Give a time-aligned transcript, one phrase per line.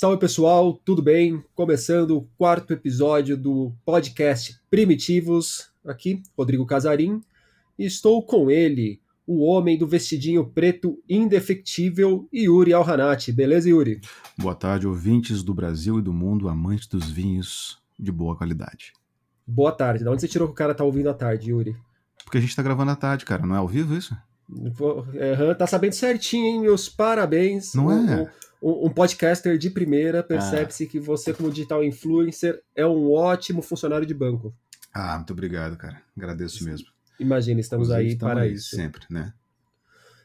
[0.00, 1.42] Salve pessoal, tudo bem?
[1.56, 5.72] Começando o quarto episódio do podcast Primitivos.
[5.84, 7.20] Aqui, Rodrigo Casarim,
[7.76, 13.32] e estou com ele, o homem do vestidinho preto indefectível, Yuri Alhanati.
[13.32, 14.00] Beleza, Yuri?
[14.38, 18.92] Boa tarde, ouvintes do Brasil e do mundo, amantes dos vinhos de boa qualidade.
[19.44, 20.04] Boa tarde.
[20.04, 21.74] De onde você tirou que o cara tá ouvindo à tarde, Yuri?
[22.24, 23.44] Porque a gente tá gravando à tarde, cara.
[23.44, 24.16] Não é ao vivo isso?
[25.14, 26.60] É, tá sabendo certinho, hein?
[26.60, 27.74] Meus parabéns.
[27.74, 28.30] Não é?
[28.62, 30.86] Um, um podcaster de primeira percebe-se ah.
[30.86, 34.54] que você, como digital influencer, é um ótimo funcionário de banco.
[34.92, 36.00] Ah, muito obrigado, cara.
[36.16, 36.88] Agradeço mesmo.
[37.20, 38.76] Imagina, estamos aí para aí isso.
[38.76, 39.32] Sempre, né?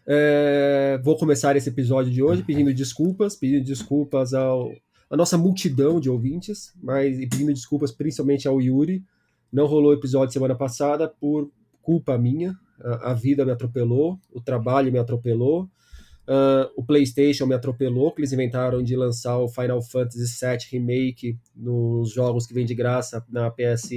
[0.05, 4.71] É, vou começar esse episódio de hoje pedindo desculpas, pedindo desculpas ao
[5.09, 9.03] a nossa multidão de ouvintes, mas e pedindo desculpas principalmente ao Yuri.
[9.51, 11.51] Não rolou episódio semana passada por
[11.83, 12.55] culpa minha.
[12.81, 15.69] A, a vida me atropelou, o trabalho me atropelou,
[16.27, 21.37] uh, o PlayStation me atropelou, que eles inventaram de lançar o Final Fantasy VII Remake
[21.55, 23.89] nos jogos que vem de graça na PS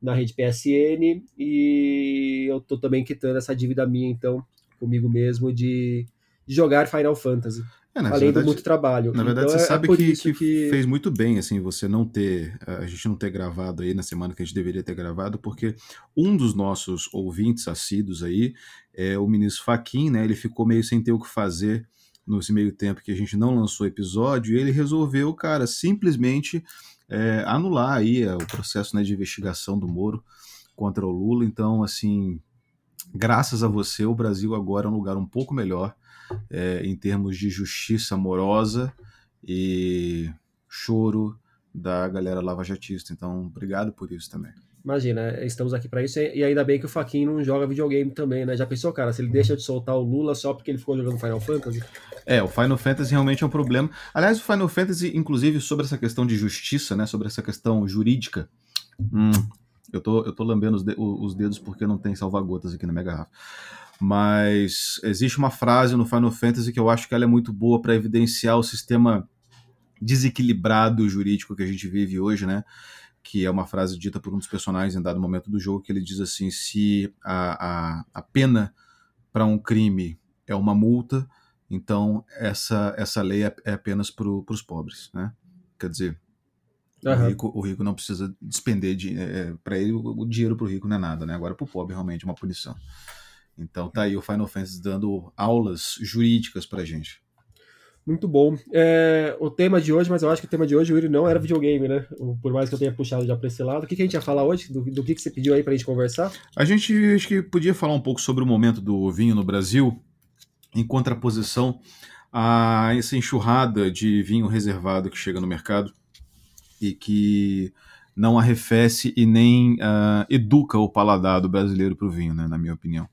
[0.00, 4.42] na rede PSN e eu tô também quitando essa dívida minha então
[4.78, 6.06] comigo mesmo de,
[6.46, 7.62] de jogar Final Fantasy.
[7.94, 9.12] É, além verdade, do muito trabalho.
[9.12, 11.88] Na verdade, então, você é, sabe é que, que, que, fez muito bem, assim, você
[11.88, 14.94] não ter, a gente não ter gravado aí na semana que a gente deveria ter
[14.94, 15.74] gravado, porque
[16.16, 18.54] um dos nossos ouvintes assíduos aí
[18.94, 20.24] é o ministro Faquin, né?
[20.24, 21.88] Ele ficou meio sem ter o que fazer
[22.26, 26.62] nesse meio tempo que a gente não lançou episódio, e ele resolveu, cara, simplesmente
[27.08, 30.22] é, anular aí é, o processo né, de investigação do Moro
[30.76, 31.44] contra o Lula.
[31.44, 32.40] Então, assim,
[33.12, 35.94] graças a você, o Brasil agora é um lugar um pouco melhor
[36.50, 38.92] é, em termos de justiça amorosa
[39.42, 40.30] e
[40.68, 41.38] choro
[41.74, 43.12] da galera lavajatista.
[43.12, 44.52] Então, obrigado por isso também.
[44.82, 48.46] Imagina, estamos aqui para isso e ainda bem que o Faquinho não joga videogame também,
[48.46, 48.56] né?
[48.56, 51.18] Já pensou, cara, se ele deixa de soltar o Lula só porque ele ficou jogando
[51.18, 51.82] Final Fantasy?
[52.24, 53.90] É, o Final Fantasy realmente é um problema.
[54.14, 57.04] Aliás, o Final Fantasy, inclusive, sobre essa questão de justiça, né?
[57.04, 58.48] Sobre essa questão jurídica.
[58.98, 59.32] Hum,
[59.92, 62.92] eu tô, eu tô lambendo os, de, os dedos porque não tem salva-gotas aqui na
[62.92, 63.30] minha garrafa.
[64.00, 67.82] Mas existe uma frase no Final Fantasy que eu acho que ela é muito boa
[67.82, 69.28] para evidenciar o sistema
[70.00, 72.64] desequilibrado jurídico que a gente vive hoje, né?
[73.22, 75.92] Que é uma frase dita por um dos personagens em dado momento do jogo, que
[75.92, 78.74] ele diz assim: se a, a, a pena
[79.30, 81.28] para um crime é uma multa,
[81.68, 85.30] então essa, essa lei é, é apenas para os pobres, né?
[85.78, 86.20] Quer dizer,
[87.04, 87.12] uhum.
[87.12, 90.56] o, rico, o rico não precisa despender de, é, é para ele o, o dinheiro
[90.56, 91.34] para o rico não é nada, né?
[91.34, 92.74] Agora para o pobre realmente é uma punição.
[93.58, 97.20] Então tá aí o Final Fantasy dando aulas jurídicas pra gente.
[98.06, 98.56] Muito bom.
[98.72, 101.28] É, o tema de hoje, mas eu acho que o tema de hoje, Yuri, não
[101.28, 102.06] era videogame, né?
[102.42, 103.84] Por mais que eu tenha puxado já pra esse lado.
[103.84, 104.72] O que, que a gente ia falar hoje?
[104.72, 106.32] Do, do que, que você pediu aí pra gente conversar?
[106.56, 110.02] A gente acho que podia falar um pouco sobre o momento do vinho no Brasil,
[110.74, 111.78] em contraposição
[112.32, 115.92] a essa enxurrada de vinho reservado que chega no mercado
[116.80, 117.72] e que
[118.16, 122.58] não arrefece e nem uh, educa o paladar do brasileiro para o vinho, né, na
[122.58, 123.08] minha opinião.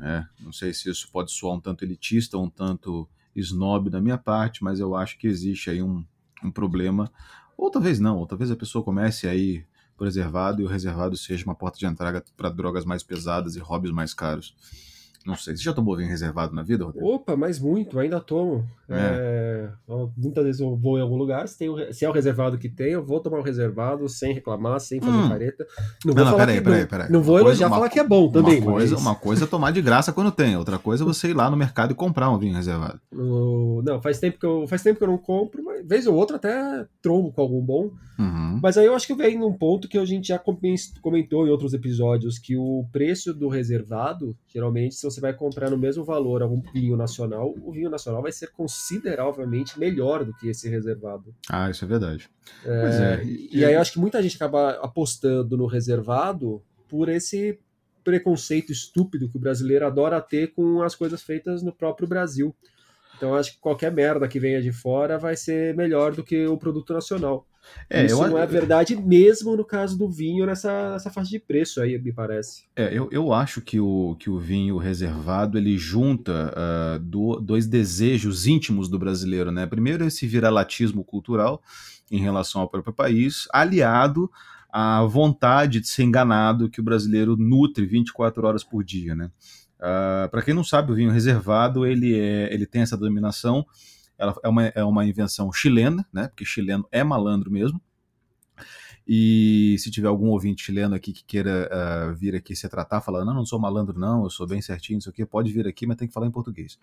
[0.00, 4.18] É, não sei se isso pode soar um tanto elitista, um tanto snob da minha
[4.18, 6.04] parte, mas eu acho que existe aí um,
[6.42, 7.10] um problema.
[7.56, 9.64] Ou talvez não, ou talvez a pessoa comece aí
[9.96, 13.58] por reservado e o reservado seja uma porta de entrada para drogas mais pesadas e
[13.58, 14.56] hobbies mais caros.
[15.26, 15.54] Não sei.
[15.56, 17.06] Você já tomou vinho reservado na vida, Rodrigo?
[17.06, 18.64] Opa, mas muito, ainda tomo.
[18.88, 18.96] É.
[18.96, 19.70] É,
[20.16, 22.92] muitas vezes eu vou em algum lugar, se, tem, se é o reservado que tem,
[22.92, 25.28] eu vou tomar o reservado sem reclamar, sem fazer hum.
[25.28, 25.66] careta.
[26.04, 27.12] Não, não, não peraí, peraí, peraí.
[27.12, 28.60] Não vou uma elogiar coisa, falar que é bom também.
[28.60, 29.02] Uma coisa, mas...
[29.02, 31.56] uma coisa é tomar de graça quando tem, outra coisa é você ir lá no
[31.56, 33.00] mercado e comprar um vinho reservado.
[33.12, 36.36] não, faz tempo, que eu, faz tempo que eu não compro, mas vez ou outra
[36.36, 37.90] até trombo com algum bom.
[38.18, 38.60] Uhum.
[38.62, 40.38] Mas aí eu acho que vem num ponto que a gente já
[41.00, 45.76] comentou em outros episódios, que o preço do reservado, geralmente, se você vai comprar no
[45.76, 50.48] mesmo valor a um vinho nacional, o vinho nacional vai ser consideravelmente melhor do que
[50.48, 51.34] esse reservado.
[51.48, 52.28] Ah, isso é verdade.
[52.64, 53.24] É, é.
[53.24, 57.58] E, e aí eu acho que muita gente acaba apostando no reservado por esse
[58.02, 62.54] preconceito estúpido que o brasileiro adora ter com as coisas feitas no próprio Brasil.
[63.16, 66.56] Então acho que qualquer merda que venha de fora vai ser melhor do que o
[66.56, 67.46] produto nacional.
[67.88, 68.30] É, Isso eu...
[68.30, 72.12] não é verdade mesmo no caso do vinho nessa, nessa faixa de preço aí, me
[72.12, 72.64] parece.
[72.76, 77.66] É, eu, eu acho que o, que o vinho reservado ele junta uh, do, dois
[77.66, 79.66] desejos íntimos do brasileiro, né?
[79.66, 81.62] Primeiro esse viralatismo cultural
[82.10, 84.30] em relação ao próprio país, aliado
[84.72, 89.30] à vontade de ser enganado que o brasileiro nutre 24 horas por dia, né?
[89.78, 93.64] Uh, ah, Para quem não sabe, o vinho reservado ele, é, ele tem essa denominação,
[94.20, 96.28] ela é uma, é uma invenção chilena, né?
[96.28, 97.80] Porque chileno é malandro mesmo.
[99.12, 103.26] E se tiver algum ouvinte chileno aqui que queira uh, vir aqui se tratar, falando,
[103.26, 105.66] não, não sou malandro, não, eu sou bem certinho, não sei o quê, pode vir
[105.66, 106.78] aqui, mas tem que falar em português.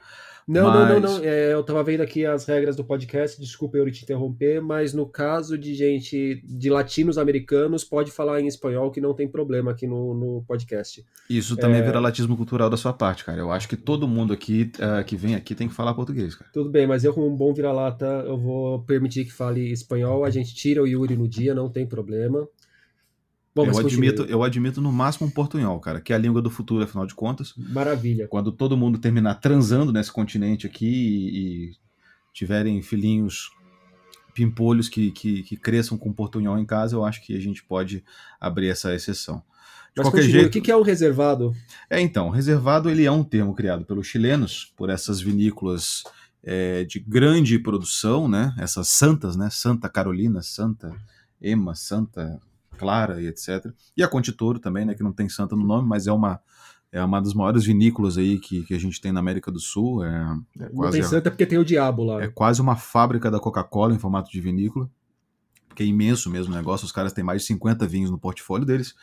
[0.45, 0.89] Não, mas...
[0.89, 1.23] não, não, não.
[1.23, 5.05] É, eu tava vendo aqui as regras do podcast, desculpa eu te interromper, mas no
[5.05, 9.87] caso de gente, de latinos americanos, pode falar em espanhol, que não tem problema aqui
[9.87, 11.05] no, no podcast.
[11.29, 11.83] Isso também é...
[11.83, 13.39] vira latismo cultural da sua parte, cara.
[13.39, 16.51] Eu acho que todo mundo aqui uh, que vem aqui tem que falar português, cara.
[16.51, 20.29] Tudo bem, mas eu, como um bom vira-lata, eu vou permitir que fale espanhol, a
[20.29, 22.47] gente tira o Yuri no dia, não tem problema problema.
[23.55, 26.49] Bom, eu, admito, eu admito no máximo um portunhol, cara, que é a língua do
[26.49, 27.55] futuro, afinal de contas.
[27.57, 28.27] Maravilha.
[28.27, 31.71] Quando todo mundo terminar transando nesse continente aqui e, e
[32.31, 33.49] tiverem filhinhos
[34.35, 38.03] pimpolhos que, que, que, cresçam com portunhol em casa, eu acho que a gente pode
[38.39, 39.37] abrir essa exceção.
[39.37, 39.43] De
[39.97, 41.55] Mas qualquer continue, jeito, o que é um reservado?
[41.89, 46.03] É, então, reservado ele é um termo criado pelos chilenos, por essas vinícolas
[46.43, 48.53] é, de grande produção, né?
[48.59, 49.49] Essas santas, né?
[49.49, 50.95] Santa Carolina, Santa
[51.41, 52.39] Ema, Santa
[52.77, 53.71] Clara e etc.
[53.95, 56.39] E a Contitoro também, né, que não tem Santa no nome, mas é uma
[56.91, 60.05] é uma das maiores vinícolas aí que, que a gente tem na América do Sul.
[60.05, 62.23] É, é não tem Santa porque tem o diabo lá.
[62.23, 64.89] É quase uma fábrica da Coca-Cola em formato de vinícola,
[65.67, 66.85] porque é imenso mesmo o negócio.
[66.85, 68.95] Os caras têm mais de 50 vinhos no portfólio deles.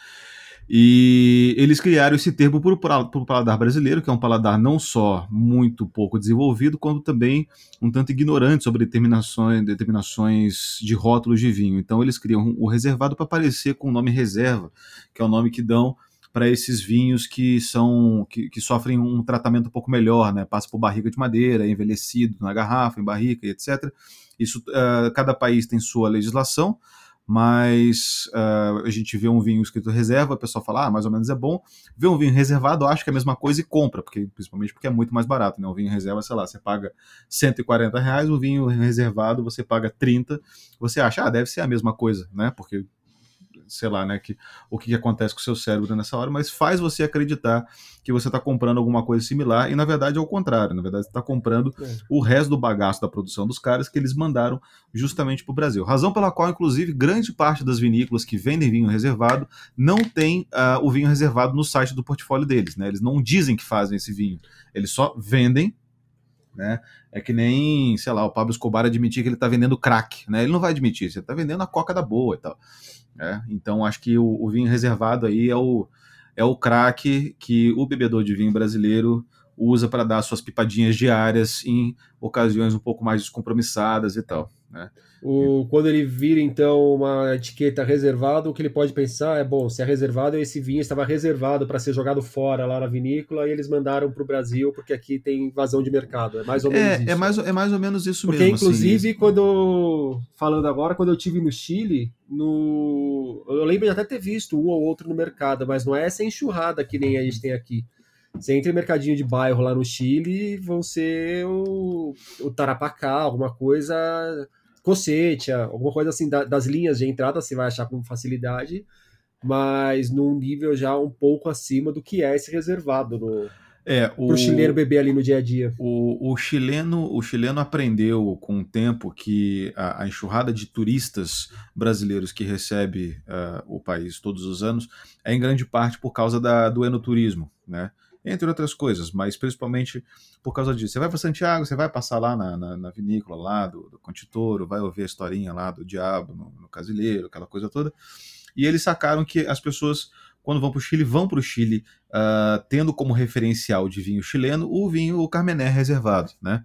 [0.68, 5.26] E eles criaram esse termo para o paladar brasileiro, que é um paladar não só
[5.30, 7.46] muito pouco desenvolvido, quanto também
[7.82, 11.78] um tanto ignorante sobre determinações, determinações de rótulos de vinho.
[11.78, 14.72] Então eles criam o reservado para aparecer com o nome reserva,
[15.14, 15.96] que é o nome que dão
[16.32, 20.44] para esses vinhos que são que, que, sofrem um tratamento um pouco melhor, né?
[20.44, 23.92] Passa por barriga de madeira, envelhecido na garrafa, em barrica, etc.
[24.36, 26.76] Isso, uh, cada país tem sua legislação
[27.26, 31.10] mas uh, a gente vê um vinho escrito reserva, o pessoal fala, ah, mais ou
[31.10, 31.62] menos é bom.
[31.96, 34.86] Vê um vinho reservado, acha que é a mesma coisa e compra, porque, principalmente porque
[34.86, 35.66] é muito mais barato, né?
[35.66, 36.92] Um vinho reserva, sei lá, você paga
[37.28, 40.38] 140 reais, o vinho reservado você paga 30,
[40.78, 42.50] você acha, ah, deve ser a mesma coisa, né?
[42.50, 42.84] Porque
[43.68, 44.36] sei lá, né, que,
[44.70, 47.66] o que, que acontece com o seu cérebro nessa hora, mas faz você acreditar
[48.02, 51.04] que você está comprando alguma coisa similar, e na verdade é o contrário, na verdade
[51.04, 51.96] você está comprando é.
[52.08, 54.60] o resto do bagaço da produção dos caras que eles mandaram
[54.92, 55.84] justamente para o Brasil.
[55.84, 60.84] Razão pela qual, inclusive, grande parte das vinícolas que vendem vinho reservado não tem uh,
[60.84, 62.88] o vinho reservado no site do portfólio deles, né?
[62.88, 64.38] Eles não dizem que fazem esse vinho,
[64.74, 65.74] eles só vendem
[66.54, 66.80] né?
[67.12, 70.42] É que nem, sei lá, o Pablo Escobar admitir que ele está vendendo crack, né?
[70.42, 72.58] Ele não vai admitir, você está vendendo a coca da boa e tal.
[73.14, 73.44] Né?
[73.48, 75.88] Então acho que o, o, vinho reservado aí é o,
[76.36, 79.24] é o craque que o bebedor de vinho brasileiro
[79.56, 84.50] usa para dar suas pipadinhas diárias em ocasiões um pouco mais descompromissadas e tal.
[84.74, 84.90] Né?
[85.22, 89.70] O, quando ele vira, então, uma etiqueta reservado, o que ele pode pensar é, bom,
[89.70, 93.52] se é reservado, esse vinho estava reservado para ser jogado fora lá na vinícola e
[93.52, 96.40] eles mandaram para o Brasil porque aqui tem invasão de mercado.
[96.40, 97.10] É mais ou menos é, isso.
[97.10, 98.58] É mais, é mais ou menos isso porque, mesmo.
[98.58, 100.20] Porque, assim, inclusive, assim, quando...
[100.34, 103.44] Falando agora, quando eu tive no Chile, no...
[103.48, 106.24] eu lembro de até ter visto um ou outro no mercado, mas não é essa
[106.24, 107.84] enxurrada que nem a gente tem aqui.
[108.34, 113.54] Você entra em mercadinho de bairro lá no Chile, vão ser o, o tarapacá, alguma
[113.54, 113.94] coisa
[114.84, 118.84] cocetia, alguma coisa assim da, das linhas de entrada você vai achar com facilidade,
[119.42, 123.48] mas num nível já um pouco acima do que é esse reservado no
[123.86, 125.74] é, o chileno beber ali no dia a dia.
[125.78, 131.50] O, o chileno o chileno aprendeu com o tempo que a, a enxurrada de turistas
[131.76, 134.88] brasileiros que recebe uh, o país todos os anos
[135.22, 137.90] é em grande parte por causa da, do enoturismo, né?
[138.24, 140.02] Entre outras coisas, mas principalmente
[140.42, 140.94] por causa disso.
[140.94, 143.98] Você vai para Santiago, você vai passar lá na, na, na vinícola lá do, do
[143.98, 147.92] Contitoro, vai ouvir a historinha lá do diabo no, no casileiro, aquela coisa toda.
[148.56, 150.10] E eles sacaram que as pessoas,
[150.42, 154.22] quando vão para o Chile, vão para o Chile uh, tendo como referencial de vinho
[154.22, 156.64] chileno o vinho Carmené reservado, né?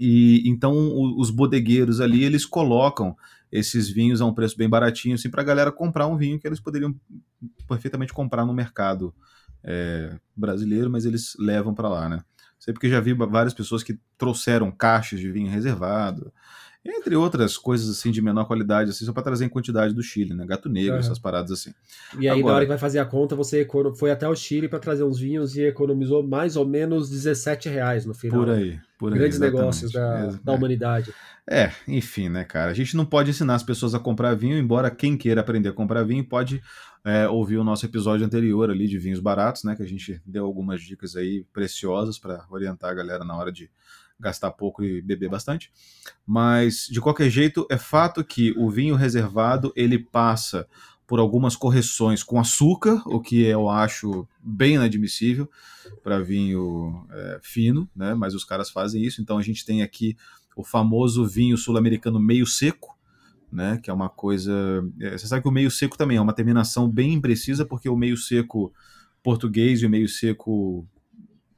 [0.00, 0.74] E então
[1.16, 3.16] os bodegueiros ali eles colocam
[3.52, 6.46] esses vinhos a um preço bem baratinho, assim, para a galera comprar um vinho que
[6.46, 6.98] eles poderiam
[7.68, 9.14] perfeitamente comprar no mercado
[9.64, 12.22] é, brasileiro, mas eles levam para lá, né?
[12.58, 16.32] Sei porque já vi várias pessoas que trouxeram caixas de vinho reservado,
[16.84, 20.34] entre outras coisas assim de menor qualidade, assim, só para trazer em quantidade do Chile,
[20.34, 20.44] né?
[20.44, 20.98] Gato negro, uhum.
[20.98, 21.72] essas paradas assim.
[22.18, 24.68] E aí, Agora, na hora que vai fazer a conta, você foi até o Chile
[24.68, 28.40] para trazer uns vinhos e economizou mais ou menos 17 reais no final.
[28.40, 29.18] Por aí, por aí.
[29.18, 31.12] Grandes negócios da, da humanidade.
[31.48, 32.70] É, enfim, né, cara?
[32.70, 35.72] A gente não pode ensinar as pessoas a comprar vinho, embora quem queira aprender a
[35.72, 36.62] comprar vinho pode
[37.04, 39.74] é, ouvir o nosso episódio anterior ali de vinhos baratos, né?
[39.74, 43.70] Que a gente deu algumas dicas aí preciosas para orientar a galera na hora de
[44.22, 45.70] gastar pouco e beber bastante.
[46.24, 50.66] Mas de qualquer jeito, é fato que o vinho reservado ele passa
[51.06, 55.50] por algumas correções com açúcar, o que eu acho bem inadmissível
[56.02, 58.14] para vinho é, fino, né?
[58.14, 59.20] Mas os caras fazem isso.
[59.20, 60.16] Então a gente tem aqui
[60.56, 62.96] o famoso vinho sul-americano meio seco,
[63.50, 63.78] né?
[63.82, 64.52] Que é uma coisa.
[65.00, 67.96] É, você sabe que o meio seco também é uma terminação bem imprecisa, porque o
[67.96, 68.72] meio seco
[69.22, 70.86] português e o meio seco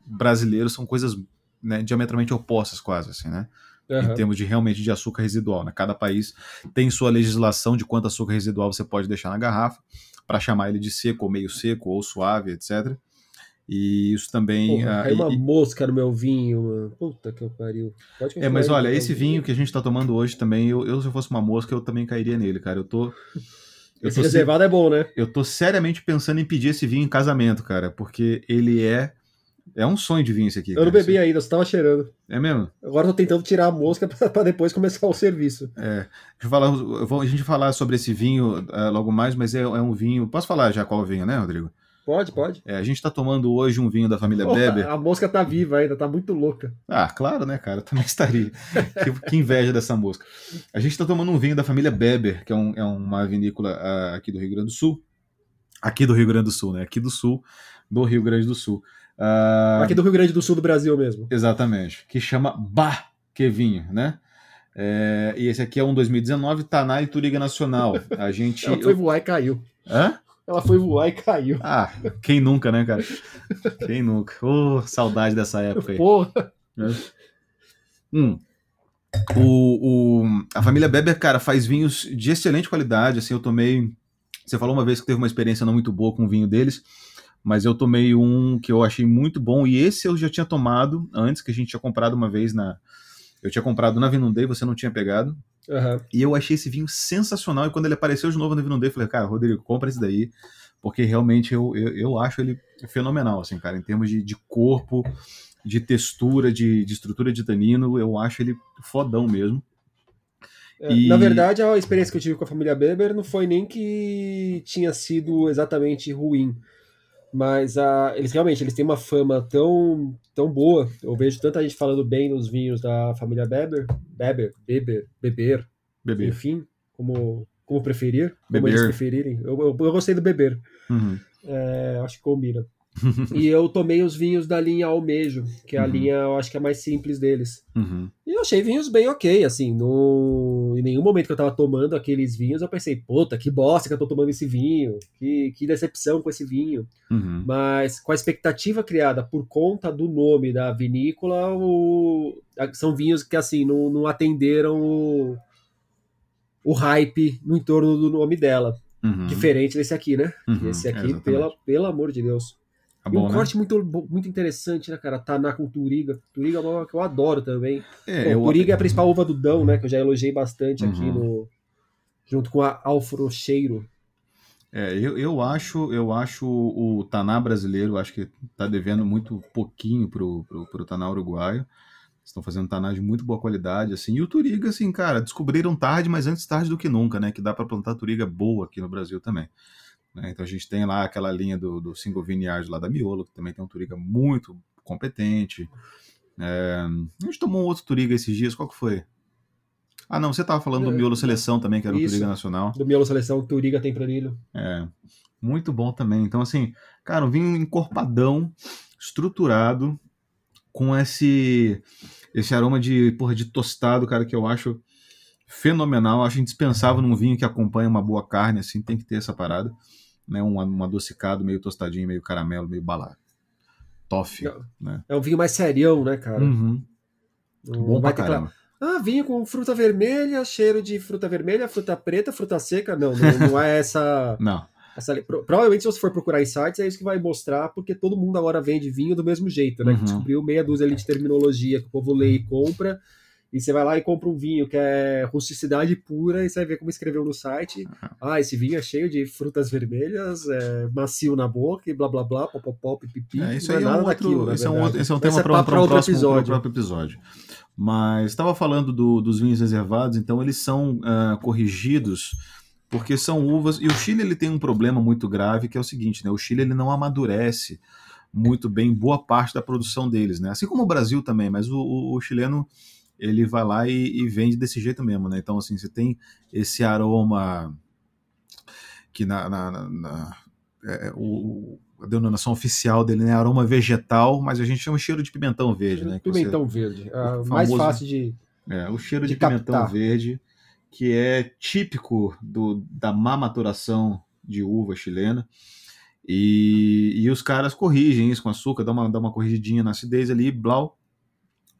[0.04, 1.16] brasileiro são coisas
[1.64, 3.48] né, diametralmente opostas, quase assim, né?
[3.88, 3.98] Uhum.
[3.98, 5.64] Em termos de realmente de açúcar residual.
[5.64, 5.72] Né?
[5.74, 6.34] Cada país
[6.72, 9.78] tem sua legislação de quanto açúcar residual você pode deixar na garrafa
[10.26, 12.96] para chamar ele de seco ou meio seco ou suave, etc.
[13.68, 14.80] E isso também.
[14.80, 16.90] Porra, uh, uma e, mosca no meu vinho, mano.
[16.98, 17.94] Puta que eu pariu.
[18.36, 21.08] é, mas olha, esse vinho que a gente tá tomando hoje também, eu, eu, se
[21.08, 22.78] eu fosse uma mosca, eu também cairia nele, cara.
[22.78, 23.06] Eu tô.
[24.02, 24.66] Eu esse tô reservado se...
[24.66, 25.06] é bom, né?
[25.16, 29.14] Eu tô seriamente pensando em pedir esse vinho em casamento, cara, porque ele é.
[29.76, 30.72] É um sonho de vinho esse aqui.
[30.72, 32.08] Eu cara, não bebi ainda, você tava cheirando.
[32.28, 32.70] É mesmo?
[32.82, 35.70] Agora eu tô tentando tirar a mosca para depois começar o serviço.
[35.76, 35.94] É.
[35.96, 36.08] Deixa
[36.44, 39.62] eu falar, eu vou, a gente falar sobre esse vinho uh, logo mais, mas é,
[39.62, 40.28] é um vinho.
[40.28, 41.70] Posso falar já qual vinho, né, Rodrigo?
[42.04, 42.62] Pode, pode.
[42.66, 44.88] É, a gente tá tomando hoje um vinho da família Porra, Beber.
[44.88, 46.72] A mosca tá viva ainda, tá muito louca.
[46.86, 47.78] Ah, claro, né, cara?
[47.78, 48.52] Eu também estaria.
[49.02, 50.24] que, que, inveja dessa mosca.
[50.72, 53.72] A gente tá tomando um vinho da família Beber, que é, um, é uma vinícola
[53.72, 55.02] uh, aqui do Rio Grande do Sul.
[55.80, 56.82] Aqui do Rio Grande do Sul, né?
[56.82, 57.42] Aqui do Sul,
[57.90, 58.82] do Rio Grande do Sul.
[59.18, 59.82] Uh...
[59.82, 61.26] Aqui do Rio Grande do Sul do Brasil mesmo.
[61.30, 62.04] Exatamente.
[62.08, 64.18] Que chama Bah Que Vinho, né?
[64.76, 67.94] É, e esse aqui é um 2019 Taná e Turiga Nacional.
[68.18, 68.66] A gente.
[68.66, 69.62] Ela foi voar e caiu.
[69.86, 70.18] Hã?
[70.46, 71.58] Ela foi voar e caiu.
[71.62, 71.90] Ah,
[72.20, 73.02] quem nunca, né, cara?
[73.86, 74.34] Quem nunca?
[74.42, 75.98] Oh, saudade dessa época aí.
[75.98, 76.52] Porra!
[76.78, 76.94] É.
[78.12, 78.38] Hum.
[79.36, 83.20] O, o, a família Beber, cara, faz vinhos de excelente qualidade.
[83.20, 83.90] Assim, eu tomei.
[84.44, 86.82] Você falou uma vez que teve uma experiência não muito boa com o vinho deles,
[87.44, 89.66] mas eu tomei um que eu achei muito bom.
[89.66, 92.78] E esse eu já tinha tomado antes, que a gente tinha comprado uma vez na.
[93.42, 95.36] Eu tinha comprado na Vinundei, você não tinha pegado.
[95.68, 96.00] Uhum.
[96.12, 97.66] E eu achei esse vinho sensacional.
[97.66, 100.00] E quando ele apareceu de novo no Vinho Day, eu falei, cara, Rodrigo, compra esse
[100.00, 100.30] daí.
[100.80, 102.58] Porque realmente eu, eu, eu acho ele
[102.88, 105.02] fenomenal, assim, cara, em termos de, de corpo,
[105.64, 109.62] de textura, de, de estrutura de tanino, eu acho ele fodão mesmo.
[110.80, 111.08] É, e...
[111.08, 114.62] Na verdade, a experiência que eu tive com a família Beber não foi nem que
[114.66, 116.54] tinha sido exatamente ruim,
[117.34, 120.88] mas a, eles realmente eles têm uma fama tão, tão boa.
[121.02, 123.86] Eu vejo tanta gente falando bem dos vinhos da família Beber,
[124.16, 125.68] Beber, Beber, Beber,
[126.04, 126.28] beber.
[126.28, 128.60] enfim, como, como preferir, beber.
[128.60, 129.40] como eles preferirem.
[129.42, 130.60] Eu, eu, eu gostei do beber.
[130.88, 131.18] Uhum.
[131.42, 132.64] É, acho que combina.
[133.34, 135.90] E eu tomei os vinhos da linha Almejo, que é a uhum.
[135.90, 137.64] linha, eu acho que é mais simples deles.
[137.74, 138.08] Uhum.
[138.26, 140.74] E eu achei vinhos bem ok, assim, no...
[140.78, 143.94] em nenhum momento que eu tava tomando aqueles vinhos eu pensei, puta, que bosta que
[143.94, 146.86] eu tô tomando esse vinho, que, que decepção com esse vinho.
[147.10, 147.42] Uhum.
[147.46, 152.40] Mas com a expectativa criada por conta do nome da vinícola, o...
[152.72, 155.36] são vinhos que, assim, não, não atenderam o...
[156.62, 158.76] o hype no entorno do nome dela.
[159.02, 159.26] Uhum.
[159.26, 160.32] Diferente desse aqui, né?
[160.48, 162.56] Uhum, esse aqui, pela, pelo amor de Deus.
[163.04, 163.34] Tá bom, e um né?
[163.34, 165.18] corte muito, muito interessante, né, cara?
[165.18, 166.18] Taná com Turiga.
[166.32, 167.84] Turiga é uma que eu adoro também.
[168.06, 168.42] É, eu...
[168.42, 169.76] Turiga é a principal uva do Dão, né?
[169.76, 170.90] Que eu já elogiei bastante uhum.
[170.90, 171.48] aqui no.
[172.24, 173.86] Junto com a Alfrocheiro.
[174.72, 180.08] É, eu, eu acho, eu acho o Taná brasileiro, acho que tá devendo muito pouquinho
[180.08, 181.66] pro, pro, pro Taná uruguaio.
[182.24, 184.14] Estão fazendo Taná de muito boa qualidade, assim.
[184.14, 187.30] E o Turiga, assim, cara, descobriram tarde, mas antes tarde do que nunca, né?
[187.30, 189.46] Que dá para plantar Turiga boa aqui no Brasil também.
[190.14, 190.30] Né?
[190.30, 193.32] Então a gente tem lá aquela linha do, do single vineyard lá da Miolo, que
[193.32, 195.68] também tem um Turiga muito competente.
[196.38, 196.86] É,
[197.22, 199.02] a gente tomou um outro Turiga esses dias, qual que foi?
[200.08, 202.72] Ah, não, você estava falando do Miolo Seleção também, que era o Turiga Nacional.
[202.72, 204.38] Do Miolo Seleção, Turiga Tempranilho.
[204.54, 204.86] É,
[205.40, 206.22] muito bom também.
[206.22, 208.52] Então, assim, cara, um vinho encorpadão,
[209.00, 209.98] estruturado,
[210.72, 211.82] com esse
[212.34, 214.80] esse aroma de, porra, de tostado, cara, que eu acho
[215.46, 216.18] fenomenal.
[216.18, 219.32] Eu acho indispensável num vinho que acompanha uma boa carne, assim, tem que ter essa
[219.32, 219.72] parada
[220.26, 223.16] né, um, um adocicado meio tostadinho, meio caramelo, meio balado.
[224.08, 225.02] Toffee, é, né?
[225.08, 226.42] É um vinho mais serião, né, cara?
[226.42, 226.82] Uhum.
[227.66, 228.52] Bom pra caramba.
[228.80, 232.94] Ah, vinho com fruta vermelha, cheiro de fruta vermelha, fruta preta, fruta seca.
[232.94, 234.36] Não, não, não é essa.
[234.40, 234.66] não.
[234.96, 238.16] Essa, provavelmente, se você for procurar em sites, é isso que vai mostrar, porque todo
[238.16, 239.92] mundo agora vende vinho do mesmo jeito, né?
[239.92, 240.04] Uhum.
[240.04, 243.00] Descobriu meia dúzia ali de terminologia que o povo lê e compra
[243.54, 246.66] e você vai lá e compra um vinho que é rusticidade pura e você vai
[246.66, 247.86] ver como escreveu no site.
[248.20, 252.24] Ah, esse vinho é cheio de frutas vermelhas, é macio na boca e blá blá
[252.24, 253.40] blá, popopó, pipipi.
[253.40, 255.40] É, isso aí é, é um outro, esse, é um outro, esse é um tema
[255.40, 256.46] para um, um próximo episódio.
[256.46, 257.20] próprio episódio.
[257.76, 262.32] Mas estava falando do, dos vinhos reservados, então eles são uh, corrigidos
[262.90, 265.84] porque são uvas e o Chile ele tem um problema muito grave que é o
[265.84, 266.30] seguinte, né?
[266.30, 267.78] O Chile ele não amadurece
[268.32, 270.50] muito bem boa parte da produção deles, né?
[270.50, 272.66] Assim como o Brasil também, mas o, o, o chileno
[273.18, 275.38] ele vai lá e, e, vende desse jeito mesmo, né?
[275.38, 276.18] Então, assim, você tem
[276.52, 277.76] esse aroma
[279.12, 280.36] que na, na, na, na
[280.84, 283.32] é, o, a denominação oficial dele é né?
[283.32, 286.18] aroma vegetal, mas a gente chama cheiro de pimentão verde, né?
[286.18, 288.34] Pimentão você, verde, é famoso, mais fácil de
[288.68, 290.40] é, o cheiro de, de pimentão verde,
[290.90, 295.48] que é típico do, da má maturação de uva chilena.
[296.26, 300.30] E, e os caras corrigem isso com açúcar, dá uma, dá uma corrigidinha na acidez
[300.30, 300.98] ali, blau,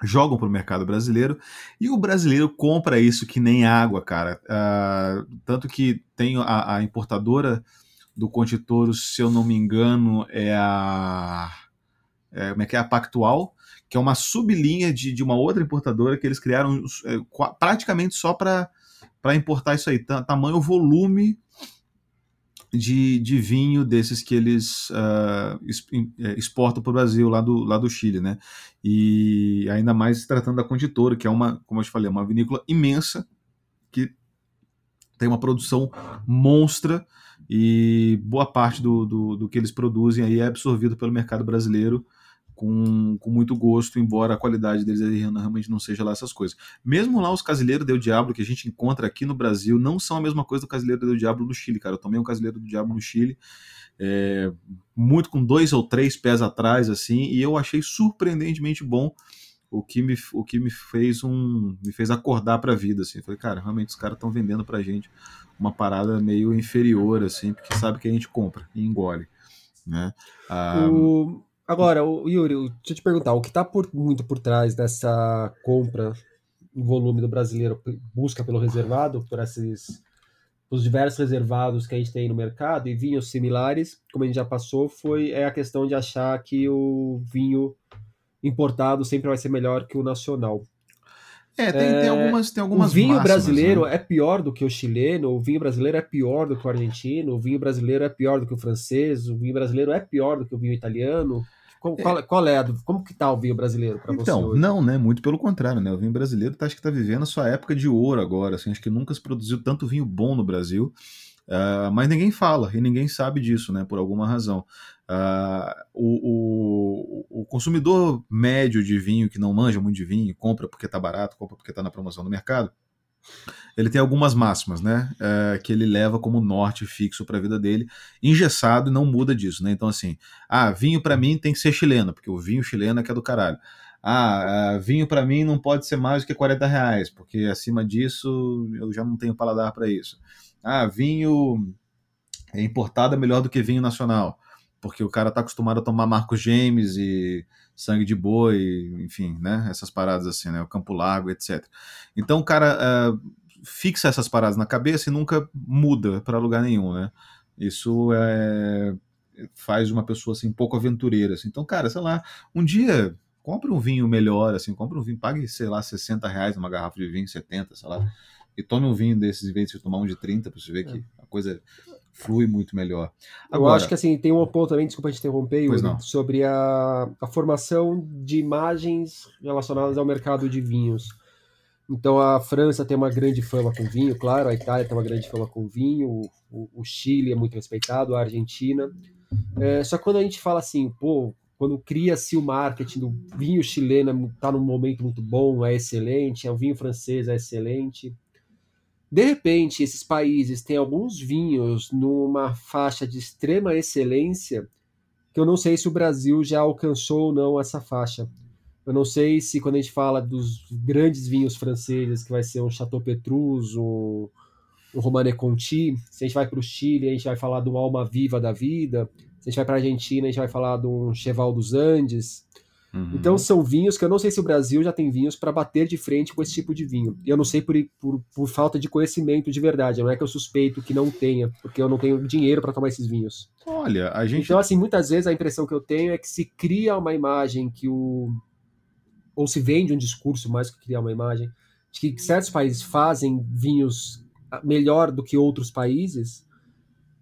[0.06, 1.38] jogam para o mercado brasileiro
[1.80, 4.40] e o brasileiro compra isso que nem água, cara.
[4.44, 7.64] Uh, tanto que tem a, a, importadora
[8.16, 8.30] do
[8.64, 11.50] Toro, se eu não me engano, é a.
[12.32, 12.78] É, como é que é?
[12.78, 13.54] A Pactual,
[13.88, 17.18] que é uma sublinha de, de uma outra importadora que eles criaram é,
[17.58, 18.70] praticamente só para
[19.34, 19.98] importar isso aí.
[19.98, 21.38] Tamanho volume
[22.76, 25.60] de, de vinho desses que eles uh,
[26.36, 28.38] exportam para o Brasil, lá do, lá do Chile, né?
[28.82, 32.62] E ainda mais tratando da Conditora, que é uma, como eu te falei, uma vinícola
[32.66, 33.26] imensa,
[33.90, 34.12] que
[35.18, 35.90] tem uma produção
[36.26, 37.06] monstra
[37.48, 42.04] e boa parte do, do, do que eles produzem aí é absorvido pelo mercado brasileiro
[42.54, 46.56] com, com muito gosto, embora a qualidade deles realmente não seja lá essas coisas.
[46.84, 50.16] Mesmo lá os Casileiros do Diablo que a gente encontra aqui no Brasil não são
[50.16, 51.94] a mesma coisa do Casileiro do Diablo no Chile, cara.
[51.94, 53.36] Eu tomei um Casileiro do Diablo no Chile,
[53.98, 54.52] é,
[54.96, 59.14] muito com dois ou três pés atrás, assim, e eu achei surpreendentemente bom
[59.70, 63.20] o que me, o que me fez um me fez acordar para a vida assim.
[63.20, 65.10] falei, cara, realmente os caras estão vendendo pra gente
[65.58, 69.26] uma parada meio inferior assim, porque sabe que a gente compra e engole,
[69.84, 70.12] né?
[70.48, 74.74] Ah, o Agora, o Yuri, deixa eu te perguntar, o que está muito por trás
[74.74, 76.12] dessa compra
[76.76, 77.80] em volume do brasileiro,
[78.14, 80.02] busca pelo reservado, por esses
[80.70, 84.36] os diversos reservados que a gente tem no mercado e vinhos similares, como a gente
[84.36, 87.76] já passou, foi é a questão de achar que o vinho
[88.42, 90.62] importado sempre vai ser melhor que o nacional.
[91.56, 93.94] É, tem, é, tem algumas, tem algumas O vinho máximas, brasileiro né?
[93.94, 97.34] é pior do que o chileno, o vinho brasileiro é pior do que o argentino,
[97.34, 100.46] o vinho brasileiro é pior do que o francês, o vinho brasileiro é pior do
[100.46, 101.44] que o vinho italiano.
[101.78, 104.30] Qual, qual, qual é a, como que tá o vinho brasileiro para então, você?
[104.30, 104.96] Então, não, né?
[104.96, 105.92] Muito pelo contrário, né?
[105.92, 108.56] O vinho brasileiro tá, acho que está vivendo a sua época de ouro agora.
[108.56, 110.92] Assim, acho que nunca se produziu tanto vinho bom no Brasil.
[111.46, 113.84] Uh, mas ninguém fala e ninguém sabe disso, né?
[113.84, 114.64] Por alguma razão.
[115.08, 120.66] Uh, o, o, o, consumidor médio de vinho que não manja muito de vinho, compra
[120.66, 122.72] porque tá barato, compra porque tá na promoção do mercado,
[123.76, 125.10] ele tem algumas máximas, né?
[125.20, 127.86] É, que ele leva como norte fixo para a vida dele,
[128.22, 129.72] engessado e não muda disso, né?
[129.72, 130.16] Então, assim,
[130.48, 133.14] ah, vinho para mim tem que ser chileno, porque o vinho chileno é que é
[133.14, 133.58] do caralho.
[134.02, 138.70] Ah, vinho para mim não pode ser mais do que 40 reais, porque acima disso
[138.74, 140.18] eu já não tenho paladar para isso.
[140.64, 141.74] Ah, vinho
[142.54, 144.38] importado é melhor do que vinho nacional,
[144.80, 147.44] porque o cara tá acostumado a tomar Marcos James e
[147.76, 149.66] sangue de boi, enfim, né?
[149.70, 150.62] Essas paradas assim, né?
[150.62, 151.64] O Campo Largo, etc.
[152.16, 152.78] Então o cara
[153.12, 153.20] uh,
[153.64, 157.10] fixa essas paradas na cabeça e nunca muda para lugar nenhum, né?
[157.58, 158.94] Isso é,
[159.54, 161.34] faz uma pessoa assim pouco aventureira.
[161.34, 161.48] Assim.
[161.48, 162.22] Então, cara, sei lá,
[162.54, 166.56] um dia compre um vinho melhor, assim, compre um vinho, pague, sei lá, 60 reais
[166.56, 168.10] uma garrafa de vinho, 70, sei lá,
[168.56, 170.84] e tome um vinho desses em vez de tomar um de 30, para você ver
[170.84, 171.60] que a coisa
[172.12, 173.10] flui muito melhor.
[173.50, 177.10] Agora, eu acho que assim, tem um ponto também, desculpa te interromper, Yuri, sobre a,
[177.20, 181.08] a formação de imagens relacionadas ao mercado de vinhos.
[181.90, 185.28] Então a França tem uma grande fama com vinho, claro, a Itália tem uma grande
[185.28, 188.90] fama com vinho, o, o, o Chile é muito respeitado, a Argentina.
[189.58, 193.62] É, só que quando a gente fala assim, pô, quando cria-se o marketing do vinho
[193.62, 198.14] chileno, está num momento muito bom, é excelente, é o vinho francês é excelente.
[199.14, 204.68] De repente, esses países têm alguns vinhos numa faixa de extrema excelência,
[205.32, 208.28] que eu não sei se o Brasil já alcançou ou não essa faixa.
[208.84, 212.60] Eu não sei se quando a gente fala dos grandes vinhos franceses, que vai ser
[212.60, 214.28] um Chateau Petrus, um,
[214.92, 217.78] um Romane Conti, se a gente vai para o Chile, a gente vai falar do
[217.78, 219.08] Alma Viva da vida,
[219.40, 222.43] se a gente vai para a Argentina, a gente vai falar um Cheval dos Andes,
[222.94, 223.10] Uhum.
[223.14, 225.88] Então são vinhos que eu não sei se o Brasil já tem vinhos para bater
[225.88, 227.18] de frente com esse tipo de vinho.
[227.24, 230.00] E eu não sei por, por, por, falta de conhecimento de verdade.
[230.00, 232.86] Não é que eu suspeito que não tenha, porque eu não tenho dinheiro para tomar
[232.86, 233.50] esses vinhos.
[233.66, 234.44] Olha, a gente.
[234.44, 237.68] Então, assim, muitas vezes a impressão que eu tenho é que se cria uma imagem
[237.68, 238.30] que o.
[239.34, 241.50] Ou se vende um discurso mais que criar uma imagem,
[241.90, 244.24] de que certos países fazem vinhos
[244.62, 246.46] melhor do que outros países,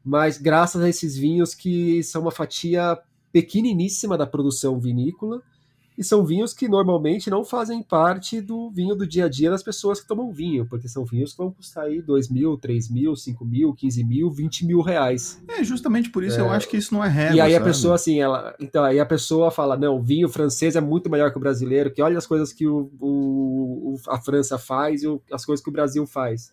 [0.05, 2.99] mas graças a esses vinhos que são uma fatia
[3.33, 5.43] pequeniníssima da produção vinícola
[5.97, 9.63] e são vinhos que normalmente não fazem parte do vinho do dia a dia das
[9.63, 13.15] pessoas que tomam vinho, porque são vinhos que vão custar aí 2 mil, 3 mil,
[13.15, 15.43] 5 mil, 15 mil, 20 mil reais.
[15.49, 16.41] É, justamente por isso é.
[16.41, 17.37] eu acho que isso não é regra.
[17.37, 17.63] E aí sabe?
[17.63, 18.55] a pessoa, assim, ela.
[18.61, 21.93] Então, aí a pessoa fala: não, o vinho francês é muito melhor que o brasileiro,
[21.93, 25.73] que olha as coisas que o, o a França faz e as coisas que o
[25.73, 26.53] Brasil faz.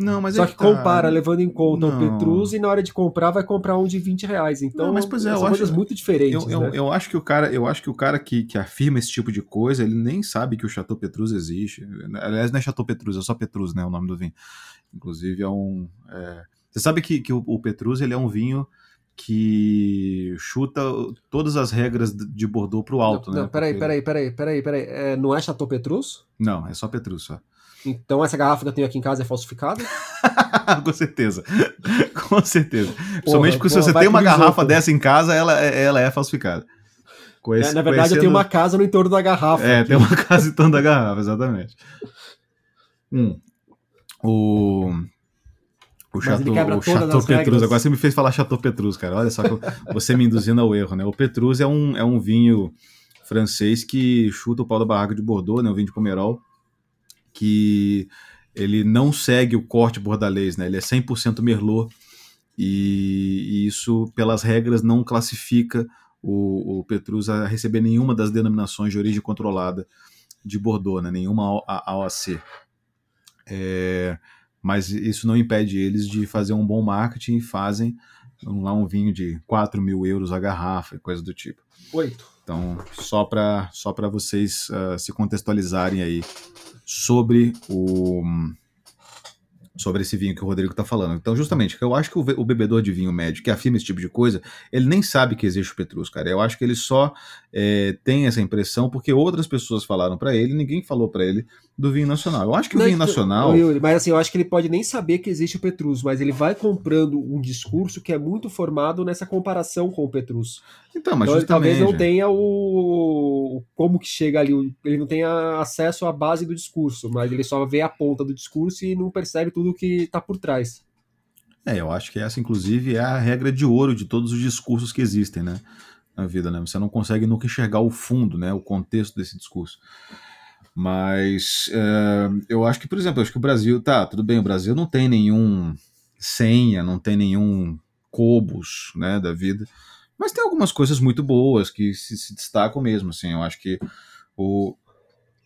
[0.00, 0.64] Não, mas Só é que tá.
[0.64, 1.96] compara, levando em conta Não.
[1.96, 4.62] o Petrus, e na hora de comprar vai comprar um de 20 reais.
[4.62, 6.70] Então, Não, mas, pois é, são coisas acho- muito diferentes, Eu, eu, né?
[6.72, 9.30] eu acho que o cara, eu acho que o cara que, que afirma esse tipo
[9.30, 11.86] de coisa, ele nem sabe que o Chateau Petrus existe.
[12.20, 13.84] Aliás, não é Chateau Petrus, é só Petrus, né?
[13.84, 14.32] O nome do vinho.
[14.94, 15.88] Inclusive é um.
[16.08, 18.66] é, Você sabe que, que o, o Petrus ele é um vinho
[19.16, 20.80] que chuta
[21.28, 23.42] todas as regras de Bordeaux pro alto, não, né?
[23.42, 24.82] não, peraí, Porque- peraí, peraí, peraí, peraí.
[24.88, 26.26] É, não é Chateau Petrus?
[26.38, 27.38] Não, é só Petrus só.
[27.86, 29.82] Então essa garrafa que eu tenho aqui em casa é falsificada?
[30.84, 31.42] Com certeza.
[32.28, 32.92] Com certeza.
[32.92, 36.00] Principalmente porque se porra, você vai tem uma garrafa dessa em casa, ela, é- ela
[36.00, 36.64] é falsificada.
[37.54, 39.64] É, na verdade, eu tenho conhecendo- uma casa no entorno da garrafa.
[39.64, 39.88] É, aqui.
[39.88, 41.74] tem uma casa em torno da garrafa, exatamente.
[43.10, 43.38] Hum.
[44.22, 44.92] O.
[46.12, 47.62] O Chateau, o Petrus.
[47.62, 49.16] Agora você me fez falar Chateau Petrus, cara.
[49.16, 49.58] Olha só, que
[49.94, 51.04] você me induzindo ao erro, né?
[51.04, 52.72] O Petrus é um, é um vinho
[53.24, 55.70] francês que chuta o pau da barraca de Bordeaux, né?
[55.70, 56.40] Um vinho de Pomerol,
[57.32, 58.08] que
[58.54, 60.66] ele não segue o corte bordalês, né?
[60.66, 61.94] Ele é 100% Merlot
[62.58, 65.86] e, e isso, pelas regras, não classifica
[66.22, 69.86] o, o Petrus a receber nenhuma das denominações de origem controlada
[70.44, 71.10] de Bordeaux, né?
[71.10, 72.40] nenhuma AOC.
[73.46, 74.18] É,
[74.62, 77.96] mas isso não impede eles de fazer um bom marketing e fazem
[78.44, 81.62] lá um vinho de 4 mil euros a garrafa e coisa do tipo.
[81.92, 82.24] Oito.
[82.42, 86.22] Então, só para só pra vocês ah, se contextualizarem aí
[86.92, 88.20] sobre o
[89.80, 91.14] sobre esse vinho que o Rodrigo está falando.
[91.14, 94.00] Então, justamente, eu acho que o, o bebedor de vinho médio que afirma esse tipo
[94.00, 94.40] de coisa,
[94.72, 96.28] ele nem sabe que existe o Petrus, cara.
[96.28, 97.12] Eu acho que ele só
[97.52, 101.90] é, tem essa impressão porque outras pessoas falaram para ele, ninguém falou para ele do
[101.90, 102.42] vinho nacional.
[102.42, 104.44] Eu acho que o Não, vinho então, nacional Yuri, mas assim, eu acho que ele
[104.44, 108.18] pode nem saber que existe o Petrus, mas ele vai comprando um discurso que é
[108.18, 110.62] muito formado nessa comparação com o Petrus.
[110.94, 111.92] Então, mas então ele talvez justamente.
[111.92, 112.80] não tenha o
[113.56, 117.30] o- como que chega ali, o- ele não tenha acesso à base do discurso, mas
[117.32, 120.84] ele só vê a ponta do discurso e não percebe tudo que tá por trás.
[121.64, 124.92] É, eu acho que essa, inclusive, é a regra de ouro de todos os discursos
[124.92, 125.60] que existem, né?
[126.16, 126.60] Na vida, né?
[126.60, 128.52] Você não consegue nunca enxergar o fundo, né?
[128.52, 129.78] O contexto desse discurso.
[130.74, 134.42] Mas é, eu acho que, por exemplo, acho que o Brasil, tá, tudo bem, o
[134.42, 135.74] Brasil não tem nenhum
[136.18, 137.78] senha, não tem nenhum
[138.10, 139.66] cobos, né, da vida,
[140.18, 143.78] mas tem algumas coisas muito boas que se, se destacam mesmo, assim, eu acho que
[144.36, 144.76] o,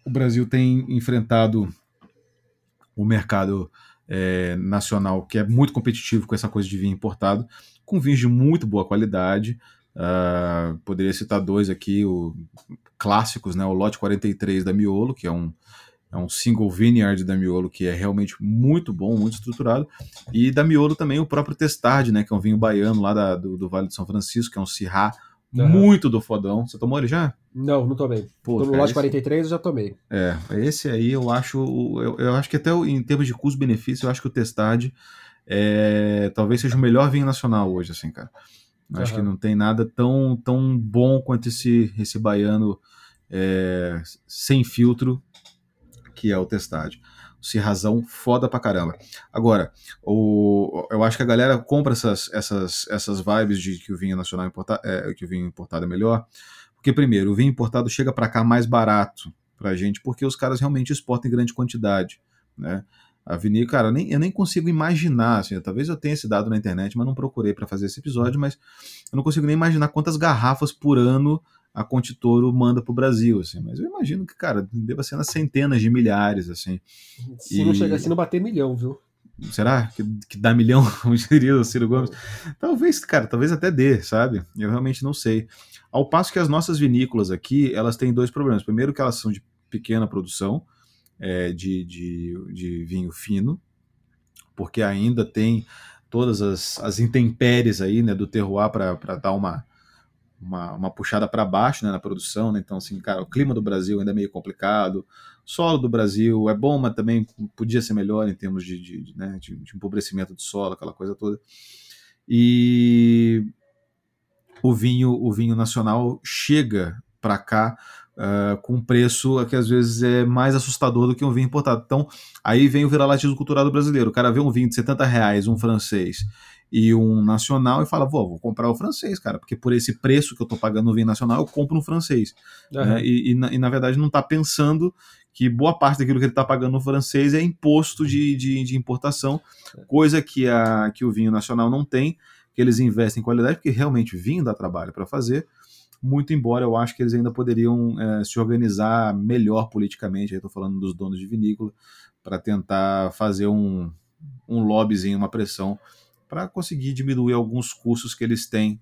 [0.04, 1.68] o Brasil tem enfrentado
[2.96, 3.70] o mercado
[4.08, 7.46] é, nacional, que é muito competitivo com essa coisa de vinho importado,
[7.84, 9.58] com vinhos de muito boa qualidade.
[9.94, 12.34] Uh, poderia citar dois aqui, o,
[12.98, 13.64] clássicos, né?
[13.64, 15.52] O Lote 43 da Miolo, que é um,
[16.10, 19.88] é um single vineyard da Miolo, que é realmente muito bom, muito estruturado.
[20.32, 22.24] E da Miolo também o próprio Testard, né?
[22.24, 24.62] Que é um vinho baiano lá da, do, do Vale de São Francisco, que é
[24.62, 25.12] um Syrah
[25.62, 25.68] Aham.
[25.68, 26.66] muito do fodão.
[26.66, 27.34] Você tomou ele já?
[27.54, 28.26] Não, não tomei.
[28.42, 29.94] Pô, no cara, lote esse- 43 eu já tomei.
[30.10, 31.58] é, esse aí eu acho,
[32.02, 34.92] eu, eu acho que até em termos de custo-benefício, eu acho que o Testard
[35.46, 38.30] é, talvez seja o melhor vinho nacional hoje, assim, cara.
[38.92, 42.78] Eu Acho que não tem nada tão, tão bom quanto esse, esse baiano
[43.30, 45.22] é, sem filtro,
[46.14, 47.00] que é o Testard.
[47.44, 48.96] Se razão foda pra caramba.
[49.30, 49.70] Agora,
[50.02, 54.16] o, eu acho que a galera compra essas, essas, essas vibes de que o vinho
[54.16, 56.24] nacional importa, é, que o vinho importado é melhor,
[56.74, 60.58] porque primeiro, o vinho importado chega pra cá mais barato pra gente, porque os caras
[60.58, 62.18] realmente exportam em grande quantidade,
[62.56, 62.82] né?
[63.26, 66.50] A vinícola, cara, eu nem, eu nem consigo imaginar, assim, talvez eu tenha esse dado
[66.50, 68.58] na internet, mas não procurei pra fazer esse episódio, mas
[69.10, 71.42] eu não consigo nem imaginar quantas garrafas por ano
[71.74, 75.80] a Contitoro manda pro Brasil, assim, mas eu imagino que, cara, deva ser nas centenas
[75.80, 76.80] de milhares, assim.
[77.36, 78.98] Se não E- chegar, se não bater milhão, viu?
[79.50, 82.10] Será que, que dá milhão, como diria o Ciro Gomes?
[82.60, 84.44] Talvez, cara, talvez até dê, sabe?
[84.56, 85.48] Eu realmente não sei.
[85.90, 88.62] Ao passo que as nossas vinícolas aqui, elas têm dois problemas.
[88.62, 90.64] Primeiro que elas são de pequena produção,
[91.18, 93.60] é, de, de, de vinho fino,
[94.54, 95.66] porque ainda tem
[96.08, 99.64] todas as, as intempéries aí, né, do terroir para dar uma,
[100.44, 102.60] uma, uma puxada para baixo né, na produção, né?
[102.62, 105.06] Então, assim, cara, o clima do Brasil ainda é meio complicado,
[105.44, 107.26] o solo do Brasil é bom, mas também
[107.56, 110.92] podia ser melhor em termos de, de, de, né, de, de empobrecimento do solo, aquela
[110.92, 111.40] coisa toda.
[112.28, 113.44] E
[114.62, 117.76] o vinho, o vinho nacional chega para cá
[118.16, 121.82] uh, com preço que às vezes é mais assustador do que um vinho importado.
[121.84, 122.08] Então,
[122.42, 124.10] aí vem o viralatismo cultural brasileiro.
[124.10, 126.24] O cara vê um vinho de 70 reais, um francês
[126.76, 130.34] e um nacional e fala, vou, vou comprar o francês, cara, porque por esse preço
[130.34, 132.34] que eu tô pagando no vinho nacional, eu compro um francês.
[132.74, 132.94] Aham.
[132.94, 133.04] né?
[133.04, 134.92] E, e, na, e, na, verdade não está pensando
[135.32, 138.76] que boa parte daquilo que ele está pagando no francês é imposto de, de, de,
[138.76, 139.40] importação,
[139.86, 142.18] coisa que, a, que o vinho nacional não tem,
[142.52, 145.46] que eles investem em qualidade, porque realmente vinho dá trabalho para fazer,
[146.02, 150.50] muito embora eu acho que eles ainda poderiam é, se organizar melhor politicamente, aí estou
[150.50, 151.72] falando dos donos de vinícola,
[152.20, 153.92] para tentar fazer um,
[154.48, 155.78] um lobbyzinho, uma pressão
[156.34, 158.80] para conseguir diminuir alguns custos que eles têm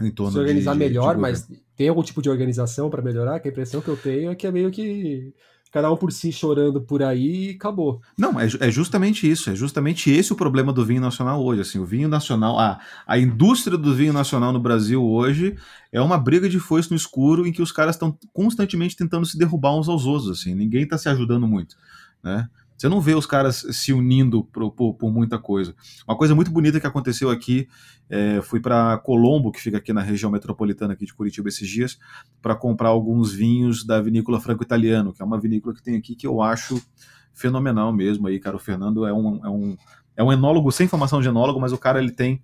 [0.00, 3.02] em torno Se organizar de, de, melhor, de mas tem algum tipo de organização para
[3.02, 3.40] melhorar?
[3.40, 5.34] Que a impressão que eu tenho é que é meio que
[5.72, 8.00] cada um por si chorando por aí e acabou.
[8.16, 11.62] Não, é, é, justamente isso, é justamente esse o problema do vinho nacional hoje.
[11.62, 15.56] Assim, o vinho nacional, a, a indústria do vinho nacional no Brasil hoje
[15.90, 19.36] é uma briga de foice no escuro em que os caras estão constantemente tentando se
[19.36, 20.30] derrubar uns aos outros.
[20.38, 21.74] Assim, ninguém está se ajudando muito.
[22.22, 22.48] Né?
[22.80, 25.74] Você não vê os caras se unindo por, por, por muita coisa.
[26.08, 27.68] Uma coisa muito bonita que aconteceu aqui,
[28.08, 31.98] é, fui para Colombo, que fica aqui na região metropolitana aqui de Curitiba esses dias,
[32.40, 36.14] para comprar alguns vinhos da vinícola Franco Italiano, que é uma vinícola que tem aqui
[36.14, 36.82] que eu acho
[37.34, 38.26] fenomenal mesmo.
[38.28, 39.76] Aí, cara, o Fernando é um, é um,
[40.16, 42.42] é um enólogo sem formação de enólogo, mas o cara ele tem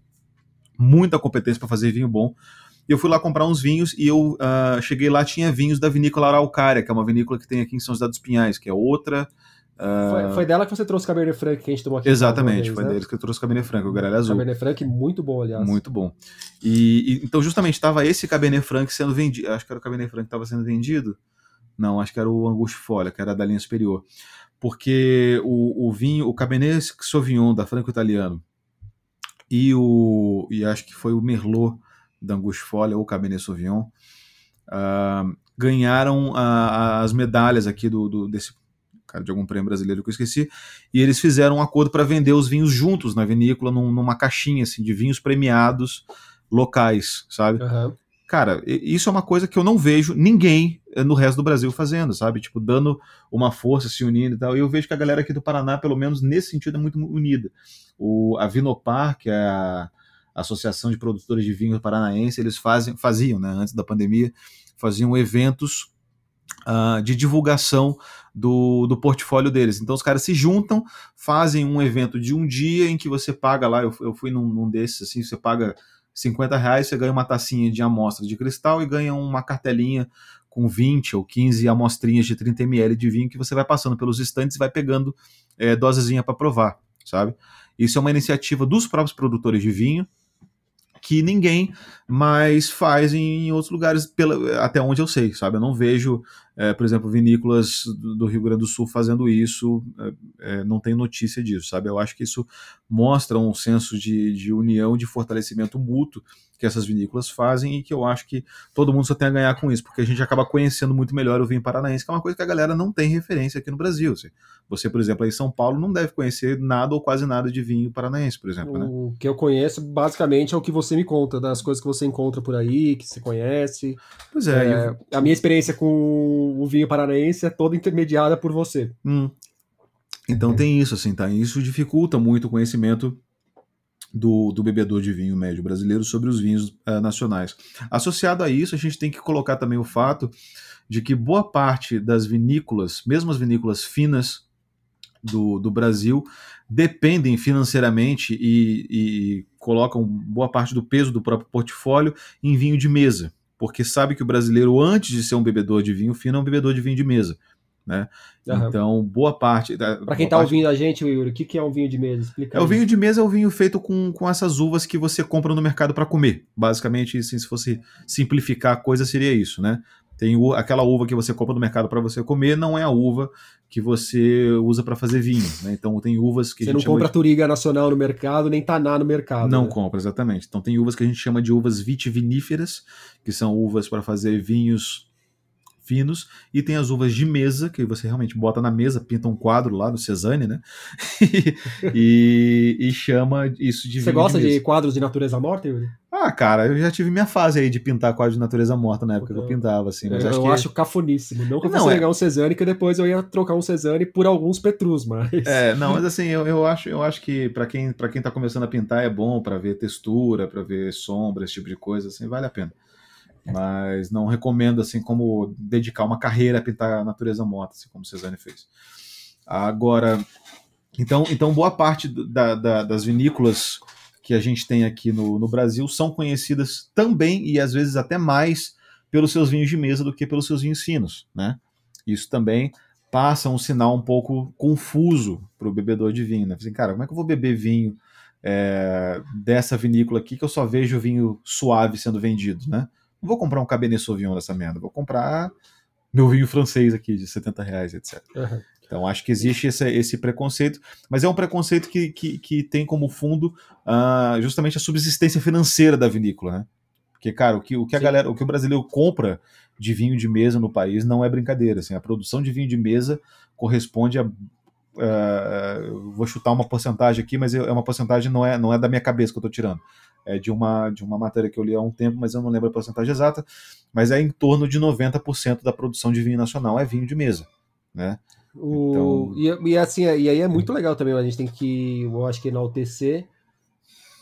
[0.78, 2.34] muita competência para fazer vinho bom.
[2.86, 5.88] E eu fui lá comprar uns vinhos e eu uh, cheguei lá, tinha vinhos da
[5.88, 8.68] vinícola Araucária, que é uma vinícola que tem aqui em São José dos Pinhais, que
[8.68, 9.26] é outra.
[9.78, 12.08] Foi, foi, dela que você trouxe o Cabernet Franc que a gente tomou aqui.
[12.08, 12.90] Exatamente, vez, foi né?
[12.90, 14.34] deles que eu trouxe o Cabernet Franc, o Garelha Azul.
[14.34, 15.68] Cabernet Franc muito bom, aliás.
[15.68, 16.12] Muito bom.
[16.62, 20.10] E, e então justamente estava esse Cabernet Franc sendo vendido, acho que era o Cabernet
[20.10, 21.16] Franc que estava sendo vendido.
[21.76, 24.02] Não, acho que era o Angustifolia, que era da linha superior.
[24.58, 28.42] Porque o, o vinho, o Cabernet Sauvignon da Franco Italiano
[29.50, 31.78] e o e acho que foi o Merlot
[32.20, 33.82] da Angustifolia ou Cabernet Sauvignon
[34.68, 38.54] uh, ganharam uh, as medalhas aqui do, do desse
[39.06, 40.48] cara, de algum prêmio brasileiro que eu esqueci,
[40.92, 44.62] e eles fizeram um acordo para vender os vinhos juntos na vinícola, num, numa caixinha
[44.62, 46.04] assim, de vinhos premiados
[46.50, 47.62] locais, sabe?
[47.62, 47.94] Uhum.
[48.28, 51.70] Cara, isso é uma coisa que eu não vejo ninguém eh, no resto do Brasil
[51.70, 52.40] fazendo, sabe?
[52.40, 54.56] Tipo, dando uma força, se unindo e tal.
[54.56, 56.98] E eu vejo que a galera aqui do Paraná, pelo menos nesse sentido, é muito
[56.98, 57.50] unida.
[57.96, 59.88] O, a Vinopar, que é a
[60.34, 64.32] Associação de Produtores de Vinho Paranaense, eles fazem, faziam, né, antes da pandemia,
[64.76, 65.92] faziam eventos
[66.66, 67.96] uh, de divulgação
[68.34, 69.80] do, do portfólio deles.
[69.80, 73.66] Então os caras se juntam, fazem um evento de um dia em que você paga
[73.66, 75.74] lá, eu, eu fui num, num desses, assim, você paga
[76.14, 80.08] 50 reais, você ganha uma tacinha de amostra de cristal e ganha uma cartelinha
[80.48, 84.18] com 20 ou 15 amostrinhas de 30 ml de vinho que você vai passando pelos
[84.18, 85.14] estantes e vai pegando
[85.58, 87.34] é, dosezinha para provar, sabe?
[87.78, 90.08] Isso é uma iniciativa dos próprios produtores de vinho,
[91.06, 91.72] que ninguém
[92.08, 95.56] mais faz em outros lugares, pela, até onde eu sei, sabe?
[95.56, 96.20] Eu não vejo,
[96.56, 100.80] é, por exemplo, vinícolas do, do, Rio Grande do Sul fazendo isso, é, é, não
[100.80, 101.88] tem notícia disso, sabe?
[101.88, 102.44] Eu acho que isso
[102.90, 106.24] mostra um senso de, de união, de fortalecimento mútuo
[106.58, 109.60] que essas vinícolas fazem e que eu acho que todo mundo só tem a ganhar
[109.60, 112.20] com isso, porque a gente acaba conhecendo muito melhor o vinho paranaense, que é uma
[112.20, 114.12] coisa que a galera não tem referência aqui no Brasil.
[114.12, 114.28] Assim.
[114.68, 117.62] Você, por exemplo, aí em São Paulo não deve conhecer nada ou quase nada de
[117.62, 118.78] vinho paranaense, por exemplo.
[118.78, 118.86] Né?
[118.88, 122.06] O que eu conheço, basicamente, é o que você me conta, das coisas que você
[122.06, 123.96] encontra por aí, que você conhece.
[124.32, 124.66] Pois é.
[124.66, 124.96] é eu...
[125.12, 128.90] A minha experiência com o vinho paranaense é toda intermediada por você.
[129.04, 129.30] Hum.
[130.28, 130.56] Então é.
[130.56, 131.28] tem isso, assim, tá?
[131.28, 133.16] Isso dificulta muito o conhecimento
[134.16, 137.54] do, do bebedor de vinho médio brasileiro sobre os vinhos uh, nacionais.
[137.90, 140.30] Associado a isso, a gente tem que colocar também o fato
[140.88, 144.46] de que boa parte das vinícolas, mesmo as vinícolas finas
[145.22, 146.24] do, do Brasil,
[146.68, 152.88] dependem financeiramente e, e colocam boa parte do peso do próprio portfólio em vinho de
[152.88, 156.40] mesa, porque sabe que o brasileiro, antes de ser um bebedor de vinho fino, é
[156.40, 157.36] um bebedor de vinho de mesa.
[157.86, 158.08] Né?
[158.44, 159.76] Então, boa parte.
[159.76, 160.52] Para quem está parte...
[160.52, 162.22] ouvindo a gente, Yuri, o que, que é um vinho de mesa?
[162.22, 164.98] Explica é, o vinho de mesa é o vinho feito com, com essas uvas que
[164.98, 166.44] você compra no mercado para comer.
[166.56, 169.80] Basicamente, assim, se fosse simplificar a coisa, seria isso, né?
[170.18, 173.30] Tem aquela uva que você compra no mercado para você comer, não é a uva
[173.68, 175.44] que você usa para fazer vinho.
[175.62, 175.74] Né?
[175.74, 177.12] Então tem uvas que você a gente não compra de...
[177.12, 179.50] Turiga Nacional no mercado, nem Taná no mercado.
[179.50, 179.68] Não né?
[179.70, 180.46] compra, exatamente.
[180.48, 182.82] Então tem uvas que a gente chama de uvas vitiviníferas,
[183.22, 185.06] que são uvas para fazer vinhos
[185.86, 189.36] finos, e tem as uvas de mesa, que você realmente bota na mesa, pinta um
[189.36, 190.60] quadro lá no Cezanne, né?
[191.94, 195.86] e, e, chama isso de Você gosta de, de, quadros de natureza morta, Yuri?
[196.10, 199.16] Ah, cara, eu já tive minha fase aí de pintar quadros de natureza morta na
[199.16, 200.08] época que eu pintava, assim.
[200.08, 200.48] Mas eu acho, que...
[200.48, 201.44] acho cafoníssimo.
[201.44, 201.92] Não que eu fosse é...
[201.92, 205.30] pegar um Cezanne, que depois eu ia trocar um Cezanne por alguns Petrus, mas.
[205.46, 208.30] É, não, mas assim, eu, eu, acho, eu acho que para quem, pra quem tá
[208.30, 212.08] começando a pintar é bom para ver textura, para ver sombra, esse tipo de coisa,
[212.08, 212.72] assim, vale a pena
[213.52, 218.04] mas não recomendo assim como dedicar uma carreira a pintar a natureza morta, assim como
[218.04, 218.66] Cezanne fez.
[219.46, 220.24] Agora,
[220.98, 223.78] então, então boa parte da, da, das vinícolas
[224.22, 228.18] que a gente tem aqui no, no Brasil são conhecidas também e às vezes até
[228.18, 228.74] mais
[229.10, 231.58] pelos seus vinhos de mesa do que pelos seus vinhos finos, né?
[232.04, 232.72] Isso também
[233.10, 236.56] passa um sinal um pouco confuso para o bebedor de vinho, né?
[236.58, 237.96] Assim, cara, como é que eu vou beber vinho
[238.42, 242.88] é, dessa vinícola aqui que eu só vejo vinho suave sendo vendido, né?
[243.20, 245.50] Não vou comprar um Cabernet Sauvignon dessa merda, vou comprar
[246.12, 248.22] meu vinho francês aqui de 70 reais, etc.
[248.34, 248.62] Uhum.
[248.84, 252.86] Então acho que existe esse, esse preconceito, mas é um preconceito que, que, que tem
[252.86, 256.66] como fundo uh, justamente a subsistência financeira da vinícola, né?
[257.12, 259.40] Porque, cara, o que, o que a galera, o que o brasileiro compra
[259.78, 261.80] de vinho de mesa no país não é brincadeira.
[261.80, 263.20] Assim, a produção de vinho de mesa
[263.56, 264.30] corresponde a.
[264.96, 268.88] Uh, vou chutar uma porcentagem aqui, mas é uma porcentagem não é, não é da
[268.88, 269.80] minha cabeça que eu estou tirando.
[270.24, 272.50] É de uma, de uma matéria que eu li há um tempo, mas eu não
[272.50, 273.44] lembro a porcentagem exata.
[273.92, 277.46] Mas é em torno de 90% da produção de vinho nacional é vinho de mesa.
[277.94, 278.18] Né?
[278.54, 279.66] O, então...
[279.66, 282.40] e, e, assim, e aí é muito legal também, a gente tem que, eu acho
[282.40, 283.26] que enaltecer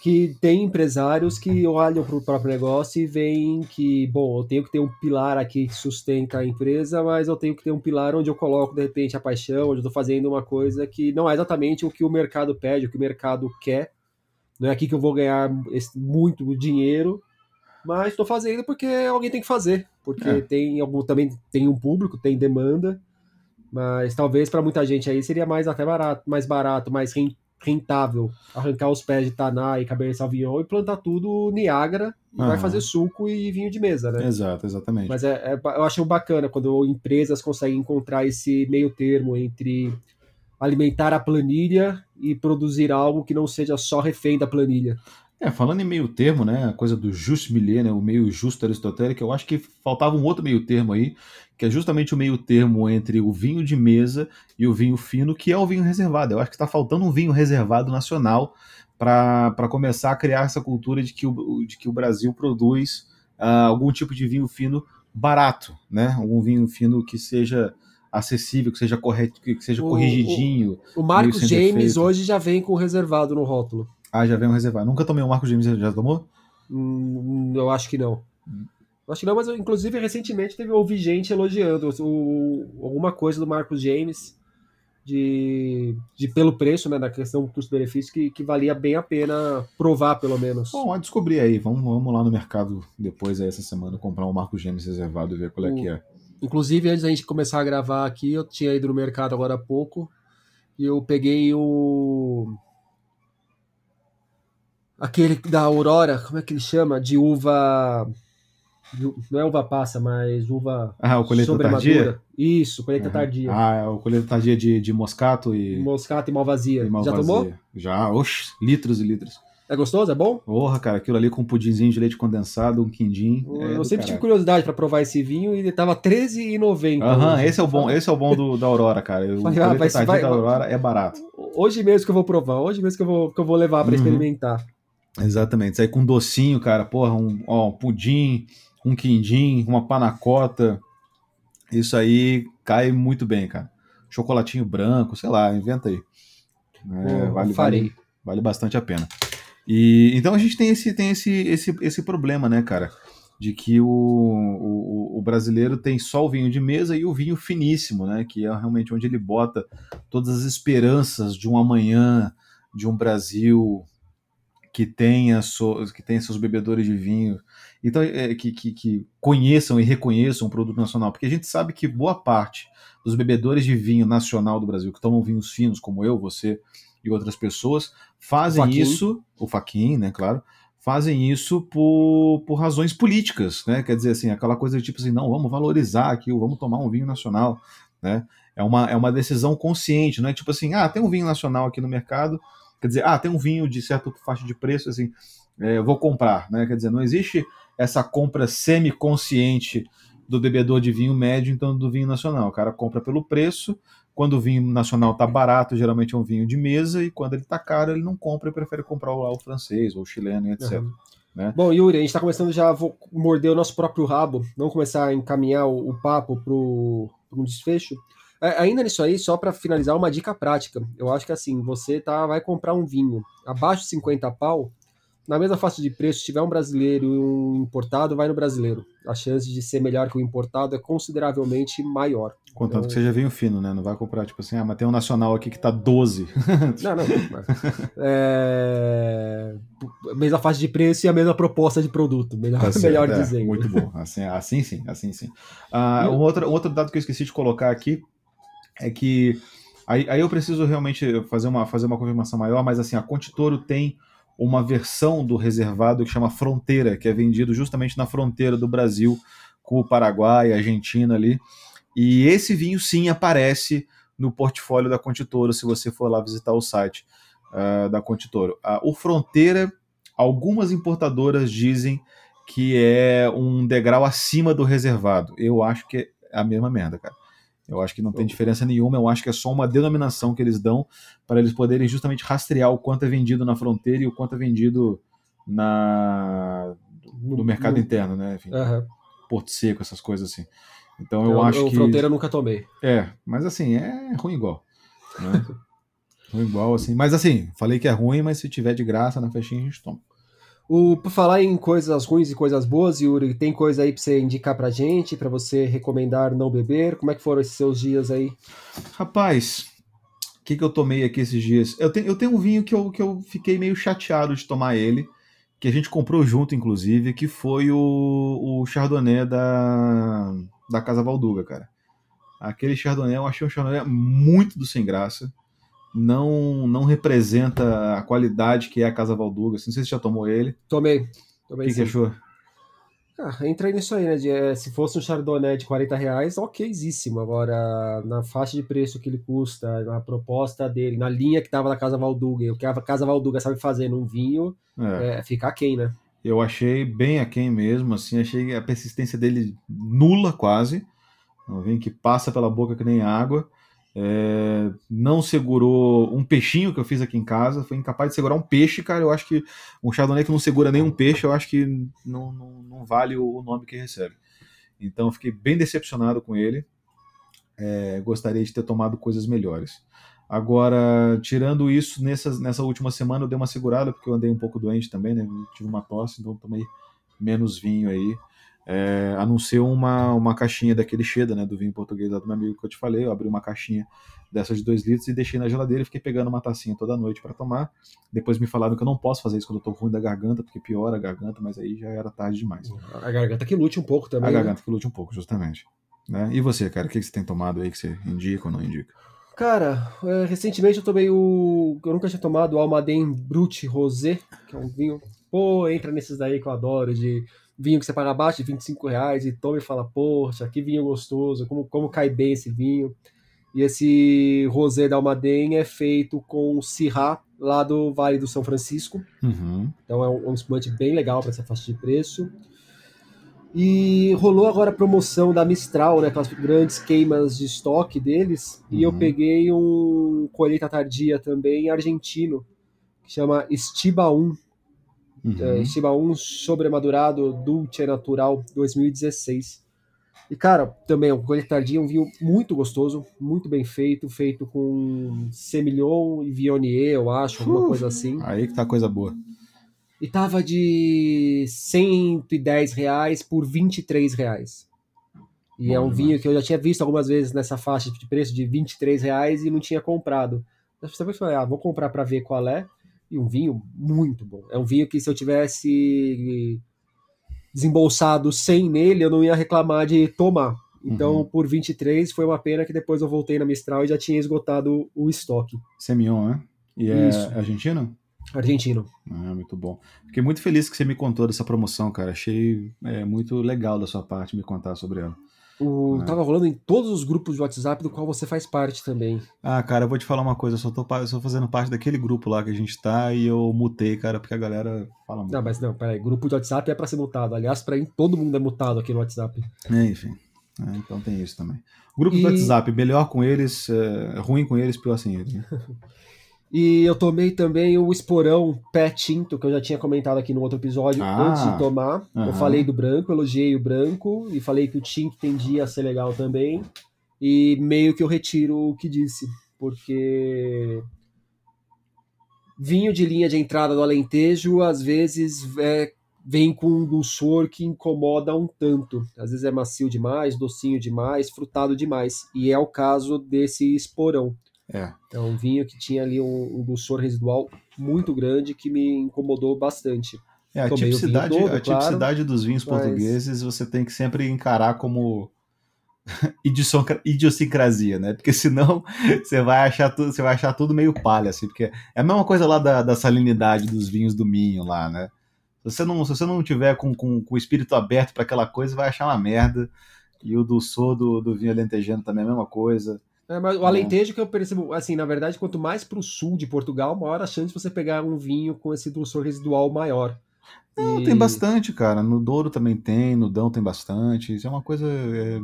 [0.05, 4.63] que tem empresários que olham para o próprio negócio e veem que, bom, eu tenho
[4.63, 7.81] que ter um pilar aqui que sustenta a empresa, mas eu tenho que ter um
[7.81, 11.11] pilar onde eu coloco, de repente, a paixão, onde eu estou fazendo uma coisa que
[11.11, 13.93] não é exatamente o que o mercado pede, o que o mercado quer.
[14.61, 15.51] Não é aqui que eu vou ganhar
[15.97, 17.23] muito dinheiro,
[17.83, 20.41] mas estou fazendo porque alguém tem que fazer, porque é.
[20.43, 23.01] tem algum também tem um público, tem demanda,
[23.73, 27.11] mas talvez para muita gente aí seria mais até barato, mais barato, mais
[27.65, 32.59] rentável arrancar os pés de Taná e Cabernet Sauvignon e plantar tudo Niágara e vai
[32.59, 34.27] fazer suco e vinho de mesa, né?
[34.27, 35.09] Exato, exatamente.
[35.09, 39.93] Mas é, é, eu acho bacana quando empresas conseguem encontrar esse meio termo entre
[40.59, 44.97] alimentar a planilha e produzir algo que não seja só refém da planilha.
[45.41, 48.65] É, falando em meio termo, né, a coisa do just milieu, né, o meio justo
[48.65, 51.15] aristotélico, eu acho que faltava um outro meio termo aí,
[51.59, 55.35] que é justamente o meio termo entre o vinho de mesa e o vinho fino,
[55.35, 56.35] que é o vinho reservado.
[56.35, 58.55] Eu acho que está faltando um vinho reservado nacional
[58.99, 63.07] para começar a criar essa cultura de que o, de que o Brasil produz
[63.39, 66.15] uh, algum tipo de vinho fino barato, né?
[66.19, 67.75] Algum vinho fino que seja
[68.11, 70.79] acessível, que seja correto, que seja o, corrigidinho.
[70.97, 72.01] O, o Marcos James defeito.
[72.01, 73.89] hoje já vem com reservado no rótulo.
[74.15, 74.87] Ah, já vem um reservado.
[74.87, 76.29] Nunca tomei um Marcos James, já tomou?
[76.71, 78.23] Hum, eu acho que não.
[78.47, 78.65] Hum.
[79.09, 83.83] Acho que não, mas inclusive recentemente teve ouvi gente elogiando o, alguma coisa do Marcos
[83.83, 84.39] James
[85.05, 90.15] de, de pelo preço, né, da questão custo-benefício, que, que valia bem a pena provar,
[90.15, 90.71] pelo menos.
[90.71, 91.59] Bom, a descobrir aí.
[91.59, 95.39] Vamos, vamos lá no mercado depois, aí, essa semana, comprar um Marcos James reservado e
[95.39, 96.01] ver qual é o, que é.
[96.41, 99.59] Inclusive, antes da gente começar a gravar aqui, eu tinha ido no mercado agora há
[99.59, 100.09] pouco
[100.79, 102.55] e eu peguei o.
[105.05, 106.99] Aquele da Aurora, como é que ele chama?
[106.99, 108.11] De uva
[109.31, 112.19] não é uva passa, mas uva ah, o colheita tardia?
[112.39, 113.13] Isso, colheita uhum.
[113.13, 113.51] tardia.
[113.53, 115.77] Ah, é o colheita tardia de, de moscato e...
[115.77, 116.85] Moscato e malvazia.
[116.85, 117.23] E malvazia.
[117.23, 117.53] Já tomou?
[117.77, 119.39] Já, oxe, litros e litros.
[119.69, 120.11] É gostoso?
[120.11, 120.39] É bom?
[120.39, 123.47] Porra, cara, aquilo ali com um pudinzinho de leite condensado, um quindim.
[123.61, 127.03] É eu sempre tive curiosidade para provar esse vinho e ele tava R$13,90.
[127.03, 129.27] Aham, esse é o bom, esse é o bom do, da Aurora, cara.
[129.35, 131.21] O vai, vai, vai, da Aurora é barato.
[131.55, 133.85] Hoje mesmo que eu vou provar, hoje mesmo que eu vou, que eu vou levar
[133.85, 133.97] para uhum.
[133.97, 134.65] experimentar.
[135.21, 138.47] Exatamente, isso aí com docinho, cara, porra, um, ó, um pudim,
[138.85, 140.81] um quindim, uma panacota.
[141.73, 143.71] Isso aí cai muito bem, cara.
[144.11, 146.01] Chocolatinho branco, sei lá, inventa aí.
[146.91, 149.09] É, vale, vale, vale bastante a pena.
[149.67, 152.91] E então a gente tem esse tem esse esse, esse problema, né, cara?
[153.41, 157.37] De que o, o, o, brasileiro tem só o vinho de mesa e o vinho
[157.37, 158.25] finíssimo, né?
[158.29, 159.67] Que é realmente onde ele bota
[160.09, 162.33] todas as esperanças de um amanhã,
[162.75, 163.85] de um Brasil
[164.75, 167.39] que tenha, so, que tenha seus bebedores de vinho
[167.83, 171.75] então é, que, que, que, conheçam e reconheçam o produto nacional, porque a gente sabe
[171.75, 172.67] que boa parte
[173.05, 176.59] dos bebedores de vinho nacional do Brasil, que tomam vinhos finos, como eu, você
[177.05, 180.43] e outras pessoas, fazem o isso, o Faquin, né, claro,
[180.79, 183.83] fazem isso por, por razões políticas, né?
[183.83, 186.89] Quer dizer assim, aquela coisa de tipo assim, não, vamos valorizar aqui, vamos tomar um
[186.89, 187.61] vinho nacional,
[188.03, 188.27] né?
[188.57, 191.67] É uma, é uma decisão consciente, não é tipo assim, ah, tem um vinho nacional
[191.67, 192.41] aqui no mercado,
[192.85, 195.11] quer dizer, ah, tem um vinho de certa faixa de preço, assim,
[195.59, 196.67] é, vou comprar, né?
[196.67, 197.47] Quer dizer, não existe
[197.79, 199.87] essa compra semi-consciente
[200.29, 202.49] do bebedor de vinho médio, então do vinho nacional.
[202.49, 203.75] O cara compra pelo preço,
[204.15, 207.43] quando o vinho nacional está barato, geralmente é um vinho de mesa, e quando ele
[207.43, 210.73] está caro, ele não compra e prefere comprar o, o francês ou o chileno, etc.
[210.73, 210.93] Uhum.
[211.35, 211.55] Né?
[211.57, 212.77] Bom, Yuri, a gente está começando já a
[213.11, 217.97] morder o nosso próprio rabo, vamos começar a encaminhar o, o papo para um desfecho.
[218.59, 220.83] Ainda nisso aí, só para finalizar, uma dica prática.
[220.99, 224.71] Eu acho que assim, você tá, vai comprar um vinho abaixo de 50 pau,
[225.27, 228.85] na mesma faixa de preço, se tiver um brasileiro e um importado, vai no brasileiro.
[229.09, 232.35] A chance de ser melhor que o importado é consideravelmente maior.
[232.55, 232.89] Contanto então...
[232.89, 233.73] que seja vinho fino, né?
[233.73, 236.29] Não vai comprar, tipo assim, ah, mas tem um nacional aqui que tá 12.
[236.85, 237.05] não, não.
[237.99, 239.55] é...
[240.15, 243.47] Mesma faixa de preço e a mesma proposta de produto, melhor, tá melhor é, dizendo.
[243.47, 243.91] Muito bom.
[243.95, 245.31] Assim, assim sim, assim sim.
[245.73, 248.03] Ah, um, outro, um outro dado que eu esqueci de colocar aqui
[248.81, 249.41] é que
[249.87, 253.59] aí, aí eu preciso realmente fazer uma, fazer uma confirmação maior, mas assim, a Contitoro
[253.59, 253.97] tem
[254.39, 259.19] uma versão do reservado que chama Fronteira, que é vendido justamente na fronteira do Brasil
[259.63, 261.39] com o Paraguai, Argentina ali.
[261.97, 263.87] E esse vinho sim aparece
[264.19, 267.07] no portfólio da Contitoro, se você for lá visitar o site
[267.53, 268.59] uh, da Contitoro.
[268.65, 269.73] Uh, o Fronteira,
[270.17, 272.01] algumas importadoras dizem
[272.47, 275.35] que é um degrau acima do reservado.
[275.39, 277.15] Eu acho que é a mesma merda, cara.
[277.69, 280.43] Eu acho que não tem diferença nenhuma, eu acho que é só uma denominação que
[280.43, 280.87] eles dão
[281.27, 284.39] para eles poderem justamente rastrear o quanto é vendido na fronteira e o quanto é
[284.39, 285.01] vendido
[285.47, 286.75] na
[287.23, 288.35] no mercado interno, né?
[288.35, 288.87] Enfim, uhum.
[289.29, 290.47] Porto Seco, essas coisas assim.
[291.01, 291.75] Então eu, eu acho eu, que.
[291.75, 292.67] Fronteira nunca tomei.
[292.83, 294.65] É, mas assim, é ruim igual.
[295.19, 295.45] Né?
[296.33, 296.95] ruim igual, assim.
[296.95, 299.83] Mas assim, falei que é ruim, mas se tiver de graça na festinha a gente
[299.83, 300.01] toma.
[300.67, 304.19] O, por falar em coisas ruins e coisas boas, Yuri, tem coisa aí pra você
[304.19, 306.97] indicar pra gente, pra você recomendar não beber?
[306.97, 308.33] Como é que foram esses seus dias aí?
[308.95, 309.67] Rapaz,
[310.41, 311.77] o que, que eu tomei aqui esses dias?
[311.79, 314.75] Eu tenho, eu tenho um vinho que eu, que eu fiquei meio chateado de tomar
[314.75, 315.07] ele,
[315.61, 320.35] que a gente comprou junto, inclusive, que foi o, o Chardonnay da,
[320.71, 321.69] da Casa Valduga, cara.
[322.41, 325.31] Aquele Chardonnay, eu achei um Chardonnay muito do sem graça
[325.95, 329.53] não não representa a qualidade que é a Casa Valduga.
[329.53, 330.57] Não sei se você já tomou ele.
[330.69, 331.09] Tomei.
[331.49, 332.11] O que, que, achou?
[333.19, 334.17] Ah, entrei nisso aí, né?
[334.17, 337.21] De, é, se fosse um Chardonnay de 40 reais, okzíssimo.
[337.21, 341.69] Agora, na faixa de preço que ele custa, na proposta dele, na linha que tava
[341.69, 345.19] na Casa Valduga, o que a Casa Valduga sabe fazer num vinho, é.
[345.19, 345.93] É, fica aquém, né?
[346.25, 350.87] Eu achei bem aquém mesmo, assim, achei a persistência dele nula quase.
[351.49, 353.49] Um vinho que passa pela boca que nem água.
[353.97, 358.35] É, não segurou um peixinho que eu fiz aqui em casa, foi incapaz de segurar
[358.35, 359.03] um peixe, cara.
[359.03, 359.45] Eu acho que
[359.83, 361.65] um Chardonnay que não segura nenhum peixe, eu acho que
[362.05, 364.17] não, não, não vale o nome que recebe.
[364.81, 366.67] Então fiquei bem decepcionado com ele.
[367.57, 369.85] É, gostaria de ter tomado coisas melhores.
[370.29, 374.39] Agora, tirando isso, nessa, nessa última semana eu dei uma segurada, porque eu andei um
[374.39, 375.25] pouco doente também, né?
[375.55, 376.63] tive uma tosse, então tomei
[377.21, 378.17] menos vinho aí
[378.67, 382.59] é, anunciou uma, uma caixinha daquele Cheda, né, do vinho português lá do meu amigo
[382.59, 383.05] que eu te falei.
[383.05, 383.87] Eu abri uma caixinha
[384.33, 387.23] dessas de 2 litros e deixei na geladeira e fiquei pegando uma tacinha toda noite
[387.23, 387.71] para tomar.
[388.13, 390.43] Depois me falaram que eu não posso fazer isso quando eu tô ruim da garganta,
[390.43, 392.69] porque piora a garganta, mas aí já era tarde demais.
[392.95, 394.29] A garganta que lute um pouco também.
[394.29, 394.39] A né?
[394.39, 395.65] garganta que lute um pouco, justamente.
[396.09, 396.31] Né?
[396.33, 398.93] E você, cara, o que você tem tomado aí que você indica ou não indica?
[399.37, 401.79] Cara, é, recentemente eu tomei o.
[401.85, 405.01] Eu nunca tinha tomado o Almaden Brut Rosé, que é um vinho.
[405.31, 407.25] Pô, entra nesses daí que eu adoro, de
[407.59, 410.85] vinho que você paga abaixo de 25 reais e toma e fala, poxa, que vinho
[410.85, 412.95] gostoso, como, como cai bem esse vinho.
[413.55, 419.01] E esse rosé da Almaden é feito com Syrah, lá do Vale do São Francisco.
[419.23, 419.71] Uhum.
[419.85, 422.29] Então é um, um espumante bem legal para essa faixa de preço.
[423.55, 428.61] E rolou agora a promoção da Mistral, né, aquelas grandes queimas de estoque deles.
[428.69, 428.79] Uhum.
[428.79, 428.99] E eu uhum.
[428.99, 432.45] peguei um colheita tardia também argentino,
[433.05, 434.37] que chama Estiba 1.
[435.25, 435.37] Uhum.
[435.41, 439.65] É, Estima 1 Sobremadurado Dulce Natural 2016.
[440.31, 445.29] E, cara, também é um coletardinho, um vinho muito gostoso, muito bem feito, feito com
[445.31, 448.19] Semillon e Viognier, eu acho, alguma uh, coisa assim.
[448.23, 449.15] Aí que tá coisa boa.
[450.01, 454.67] E tava de 110 reais por 23 reais.
[455.59, 455.97] E Bom, é um demais.
[455.97, 459.45] vinho que eu já tinha visto algumas vezes nessa faixa de preço de 23 reais
[459.45, 460.45] e não tinha comprado.
[460.83, 462.67] Eu falei, ah, vou comprar para ver qual é
[463.11, 464.43] e um vinho muito bom.
[464.51, 466.61] É um vinho que se eu tivesse
[467.53, 470.57] desembolsado 100 nele, eu não ia reclamar de tomar.
[470.85, 471.25] Então, uhum.
[471.25, 474.91] por 23, foi uma pena que depois eu voltei na Mistral e já tinha esgotado
[474.95, 475.57] o estoque.
[475.79, 476.43] Semillon, né?
[476.77, 477.27] E é Isso.
[477.35, 477.97] argentino?
[478.35, 478.87] Argentino.
[479.11, 479.81] Ah, muito bom.
[480.07, 482.11] Fiquei muito feliz que você me contou dessa promoção, cara.
[482.11, 485.17] Achei é, muito legal da sua parte me contar sobre ela.
[485.61, 486.05] O, é.
[486.05, 489.21] Tava rolando em todos os grupos de WhatsApp do qual você faz parte também.
[489.43, 491.71] Ah, cara, eu vou te falar uma coisa, eu só tô, eu só fazendo parte
[491.71, 495.23] daquele grupo lá que a gente tá e eu mutei, cara, porque a galera fala
[495.23, 495.33] muito.
[495.33, 497.35] Não, mas não, peraí, grupo de WhatsApp é pra ser mutado.
[497.35, 499.41] Aliás, pra mim, todo mundo é mutado aqui no WhatsApp.
[499.71, 500.15] É, enfim.
[500.61, 501.59] É, então tem isso também.
[501.97, 502.21] Grupo e...
[502.21, 505.35] do WhatsApp, melhor com eles, é, ruim com eles, pior sem eles.
[505.35, 505.45] Né?
[506.55, 510.41] E eu tomei também o esporão pé tinto, que eu já tinha comentado aqui no
[510.41, 512.09] outro episódio ah, antes de tomar.
[512.15, 515.83] Eu falei do branco, elogiei o branco e falei que o tinto tendia a ser
[515.83, 516.63] legal também.
[517.21, 519.27] E meio que eu retiro o que disse,
[519.59, 520.81] porque
[522.57, 525.93] vinho de linha de entrada do Alentejo às vezes é,
[526.25, 529.03] vem com um dulçor que incomoda um tanto.
[529.19, 532.29] Às vezes é macio demais, docinho demais, frutado demais.
[532.33, 534.37] E é o caso desse esporão.
[534.73, 534.93] É.
[535.13, 539.59] É um vinho que tinha ali um, um dulçor residual muito grande que me incomodou
[539.59, 540.19] bastante.
[540.55, 542.81] É, a tipicidade, todo, a tipicidade claro, dos vinhos mas...
[542.81, 545.31] portugueses você tem que sempre encarar como
[547.05, 548.15] idiosincrasia, né?
[548.15, 548.85] Porque senão
[549.23, 552.25] você vai achar tudo, você vai achar tudo meio palha, assim, porque é a mesma
[552.25, 555.09] coisa lá da, da salinidade dos vinhos do Minho lá, né?
[555.65, 558.47] Se você não, se você não tiver com, com, com o espírito aberto para aquela
[558.47, 559.69] coisa, vai achar uma merda.
[560.23, 560.59] E o do
[560.95, 563.01] do, do vinho alentejano também é a mesma coisa.
[563.29, 566.37] É, mas o Alentejo que eu percebo, assim, na verdade, quanto mais para o sul
[566.37, 570.19] de Portugal, maior a chance de você pegar um vinho com esse dulçor residual maior.
[570.77, 571.05] Não, e...
[571.05, 572.03] tem bastante, cara.
[572.03, 574.35] No Douro também tem, no Dão tem bastante.
[574.35, 574.87] Isso é uma coisa.
[574.87, 575.41] É...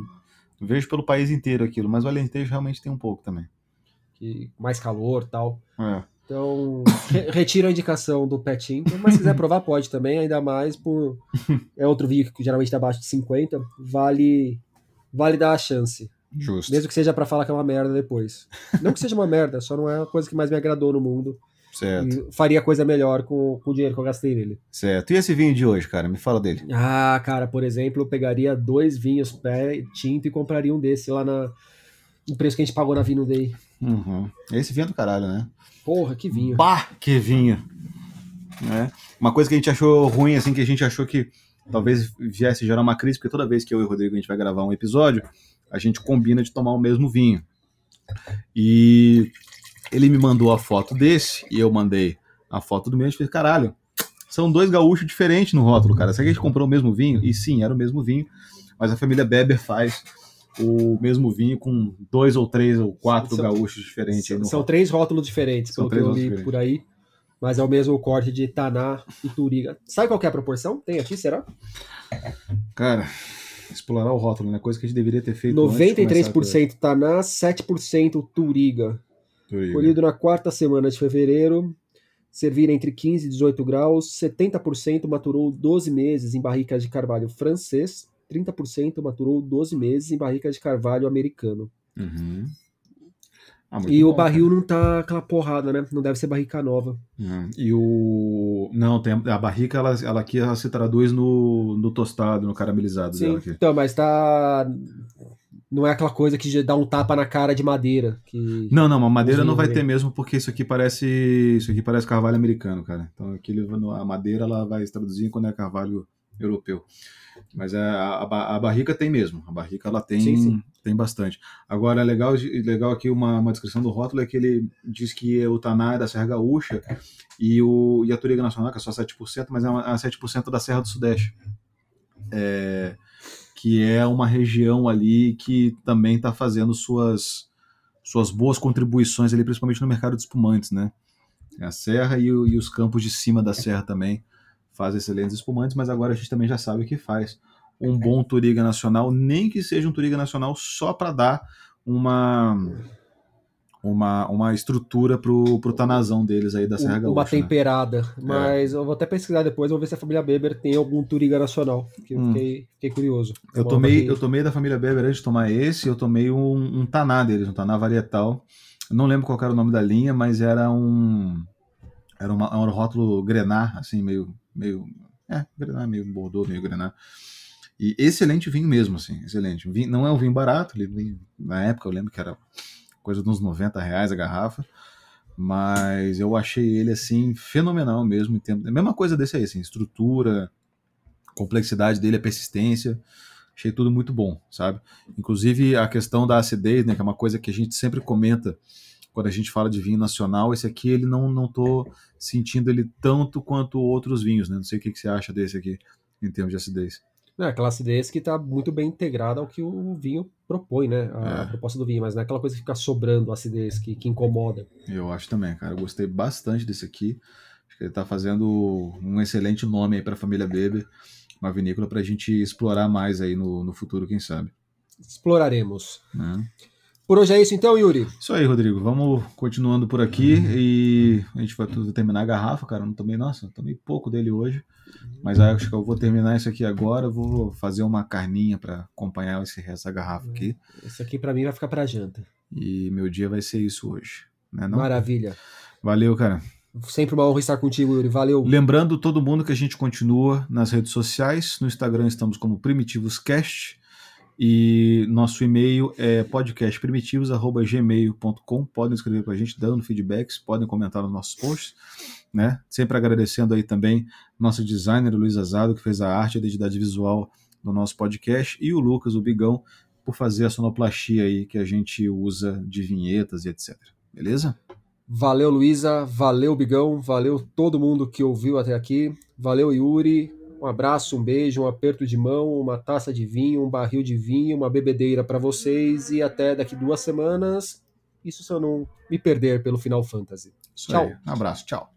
[0.59, 3.47] Vejo pelo país inteiro aquilo, mas o Alentejo realmente tem um pouco também.
[4.13, 5.59] Que mais calor tal.
[5.79, 6.03] É.
[6.23, 10.75] Então, re retiro a indicação do Petinho, mas se quiser provar, pode também, ainda mais
[10.75, 11.17] por.
[11.75, 14.59] É outro vinho que geralmente está abaixo de 50, vale,
[15.11, 16.09] vale dar a chance.
[16.37, 16.71] Justo.
[16.71, 18.47] Mesmo que seja para falar que é uma merda depois.
[18.81, 21.01] Não que seja uma merda, só não é a coisa que mais me agradou no
[21.01, 21.37] mundo.
[21.73, 22.27] Certo.
[22.29, 24.59] E faria coisa melhor com, com o dinheiro que eu gastei nele.
[24.71, 25.11] Certo.
[25.11, 26.07] E esse vinho de hoje, cara?
[26.09, 26.61] Me fala dele.
[26.71, 31.23] Ah, cara, por exemplo, eu pegaria dois vinhos pé tinto e compraria um desse lá
[31.23, 31.51] na,
[32.27, 33.55] no preço que a gente pagou na Vino Day.
[33.81, 34.29] Uhum.
[34.51, 35.47] Esse vinho é do caralho, né?
[35.83, 36.55] Porra, que vinho.
[36.55, 37.63] Bah, que vinho.
[38.69, 38.91] É.
[39.19, 41.29] Uma coisa que a gente achou ruim, assim, que a gente achou que
[41.71, 44.27] talvez viesse gerar uma crise, porque toda vez que eu e o Rodrigo a gente
[44.27, 45.23] vai gravar um episódio,
[45.71, 47.43] a gente combina de tomar o mesmo vinho.
[48.55, 49.31] E
[49.91, 52.17] ele me mandou a foto desse e eu mandei
[52.49, 53.07] a foto do meu.
[53.07, 53.73] A gente fez, caralho,
[54.29, 56.13] são dois gaúchos diferentes no rótulo, cara.
[56.13, 57.23] Será que a gente comprou o mesmo vinho?
[57.23, 58.25] E sim, era o mesmo vinho,
[58.79, 60.03] mas a família Beber faz
[60.59, 64.25] o mesmo vinho com dois ou três ou quatro são, gaúchos diferentes.
[64.25, 66.83] São, são três rótulos diferentes, são pelo que eu li por aí.
[67.41, 69.75] Mas é o mesmo corte de Taná e Turiga.
[69.85, 70.79] Sabe qual é a proporção?
[70.79, 71.43] Tem aqui, será?
[72.75, 73.09] Cara,
[73.71, 74.59] explorar o rótulo, né?
[74.59, 79.01] Coisa que a gente deveria ter feito 93% Taná, 7% Turiga.
[79.49, 79.73] Turiga.
[79.73, 81.75] Colhido na quarta semana de fevereiro.
[82.31, 84.17] Servir entre 15 e 18 graus.
[84.19, 88.07] 70% maturou 12 meses em barricas de carvalho francês.
[88.31, 91.69] 30% maturou 12 meses em barrica de carvalho americano.
[91.97, 92.45] Uhum.
[93.71, 94.55] Ah, e bom, o barril cara.
[94.55, 95.85] não tá aquela porrada, né?
[95.93, 96.97] Não deve ser barrica nova.
[97.17, 97.49] Uhum.
[97.57, 98.69] E o.
[98.73, 103.15] Não, tem a barrica, ela, ela aqui ela se traduz no, no tostado, no caramelizado
[103.15, 104.69] Sim, Então, mas tá.
[105.71, 108.19] Não é aquela coisa que dá um tapa na cara de madeira.
[108.25, 108.67] Que...
[108.69, 111.05] Não, não, a madeira não vai ter mesmo, porque isso aqui parece.
[111.55, 113.09] Isso aqui parece carvalho americano, cara.
[113.13, 116.05] Então aqui a madeira ela vai se traduzir quando é carvalho
[116.37, 116.83] europeu.
[117.55, 119.43] Mas é, a, a, a, barrica tem mesmo.
[119.47, 120.63] A barrica ela tem, sim, sim.
[120.83, 121.39] Tem bastante.
[121.67, 125.45] Agora, é legal, legal aqui uma, uma descrição do rótulo é que ele diz que
[125.47, 126.81] o Taná é da Serra Gaúcha
[127.39, 130.59] e, o, e a Turiga Nacional, que é só 7%, mas é, é 7% da
[130.59, 131.35] Serra do Sudeste.
[132.31, 132.95] É,
[133.55, 137.47] que é uma região ali que também está fazendo suas,
[138.03, 140.91] suas boas contribuições ali, principalmente no mercado de espumantes, né?
[141.59, 144.23] A serra e, e os campos de cima da serra também
[144.73, 147.39] faz excelentes espumantes, mas agora a gente também já sabe que faz
[147.81, 151.41] um bom Turiga Nacional, nem que seja um Turiga Nacional só para dar
[151.85, 152.55] uma
[153.83, 157.13] uma, uma estrutura pro, pro tanazão deles aí da Serra Gaúcha.
[157.13, 157.29] Uma né?
[157.29, 158.01] temperada.
[158.01, 158.07] Né?
[158.21, 158.77] Mas é.
[158.77, 161.89] eu vou até pesquisar depois, vou ver se a família Beber tem algum Turiga Nacional,
[162.05, 162.27] que hum.
[162.27, 163.33] eu fiquei, fiquei curioso.
[163.55, 166.85] Eu tomei, eu tomei da família Beber antes de tomar esse, eu tomei um, um
[166.85, 168.45] taná deles, um taná varietal.
[168.89, 171.43] Eu não lembro qual era o nome da linha, mas era um
[172.19, 174.85] era, uma, era um rótulo grenar, assim, meio meio.
[175.27, 176.93] É, grená, meio Bordeaux, meio grená.
[177.81, 179.67] E excelente vinho mesmo, assim, excelente.
[179.67, 180.75] Vinho, não é um vinho barato,
[181.39, 182.37] na época eu lembro que era
[183.01, 184.63] coisa de uns 90 reais a garrafa,
[185.35, 188.35] mas eu achei ele, assim, fenomenal mesmo.
[188.35, 190.51] Em tempo, a mesma coisa desse aí, assim, estrutura,
[191.35, 193.01] complexidade dele, a persistência,
[193.55, 194.79] achei tudo muito bom, sabe?
[195.17, 198.55] Inclusive a questão da acidez, né, que é uma coisa que a gente sempre comenta
[199.11, 202.91] quando a gente fala de vinho nacional, esse aqui ele não não tô sentindo ele
[203.01, 204.57] tanto quanto outros vinhos, né?
[204.57, 205.79] Não sei o que, que você acha desse aqui
[206.21, 207.01] em termos de acidez.
[207.41, 211.09] É, aquela acidez que está muito bem integrada ao que o vinho propõe, né?
[211.13, 211.45] A é.
[211.47, 214.67] proposta do vinho, mas não é aquela coisa que fica sobrando acidez, que, que incomoda.
[214.87, 215.73] Eu acho também, cara.
[215.73, 217.19] Eu gostei bastante desse aqui.
[217.67, 220.87] Acho que ele está fazendo um excelente nome aí para a família Beber,
[221.41, 224.53] uma vinícola para a gente explorar mais aí no, no futuro, quem sabe.
[224.99, 226.01] Exploraremos.
[226.15, 226.69] É.
[227.11, 228.07] Por hoje é isso então, Yuri?
[228.17, 228.79] Isso aí, Rodrigo.
[228.79, 232.85] Vamos continuando por aqui e a gente vai terminar a garrafa, cara.
[232.85, 234.63] não tomei, nossa, tomei pouco dele hoje.
[235.21, 237.09] Mas acho que eu vou terminar isso aqui agora.
[237.09, 240.55] Vou fazer uma carninha para acompanhar esse da garrafa aqui.
[240.85, 242.25] Esse aqui para mim vai ficar para janta.
[242.49, 244.23] E meu dia vai ser isso hoje.
[244.49, 244.77] Né, não?
[244.77, 245.35] Maravilha.
[245.83, 246.41] Valeu, cara.
[246.83, 248.07] Sempre uma honra estar contigo, Yuri.
[248.07, 248.41] Valeu.
[248.41, 251.57] Lembrando todo mundo que a gente continua nas redes sociais.
[251.59, 253.80] No Instagram estamos como PrimitivosCast.
[254.43, 258.65] E nosso e-mail é podcastprimitivos.gmail.com.
[258.65, 261.75] Podem escrever para a gente, dando feedbacks, podem comentar nos nossos posts.
[262.33, 262.59] Né?
[262.67, 264.07] Sempre agradecendo aí também
[264.39, 267.29] nosso designer Luiz Azado, que fez a arte e a identidade visual
[267.63, 269.61] do nosso podcast, e o Lucas, o Bigão,
[270.03, 273.77] por fazer a sonoplastia aí que a gente usa de vinhetas e etc.
[274.11, 274.57] Beleza?
[275.07, 276.03] Valeu, Luísa.
[276.03, 276.99] Valeu, Bigão.
[276.99, 279.13] Valeu todo mundo que ouviu até aqui.
[279.37, 280.40] Valeu, Yuri.
[280.61, 284.15] Um abraço, um beijo, um aperto de mão, uma taça de vinho, um barril de
[284.15, 287.83] vinho, uma bebedeira para vocês e até daqui duas semanas.
[288.23, 290.53] Isso se eu não me perder pelo Final Fantasy.
[290.75, 291.05] Isso tchau.
[291.05, 291.17] Aí.
[291.27, 291.91] Um abraço, tchau.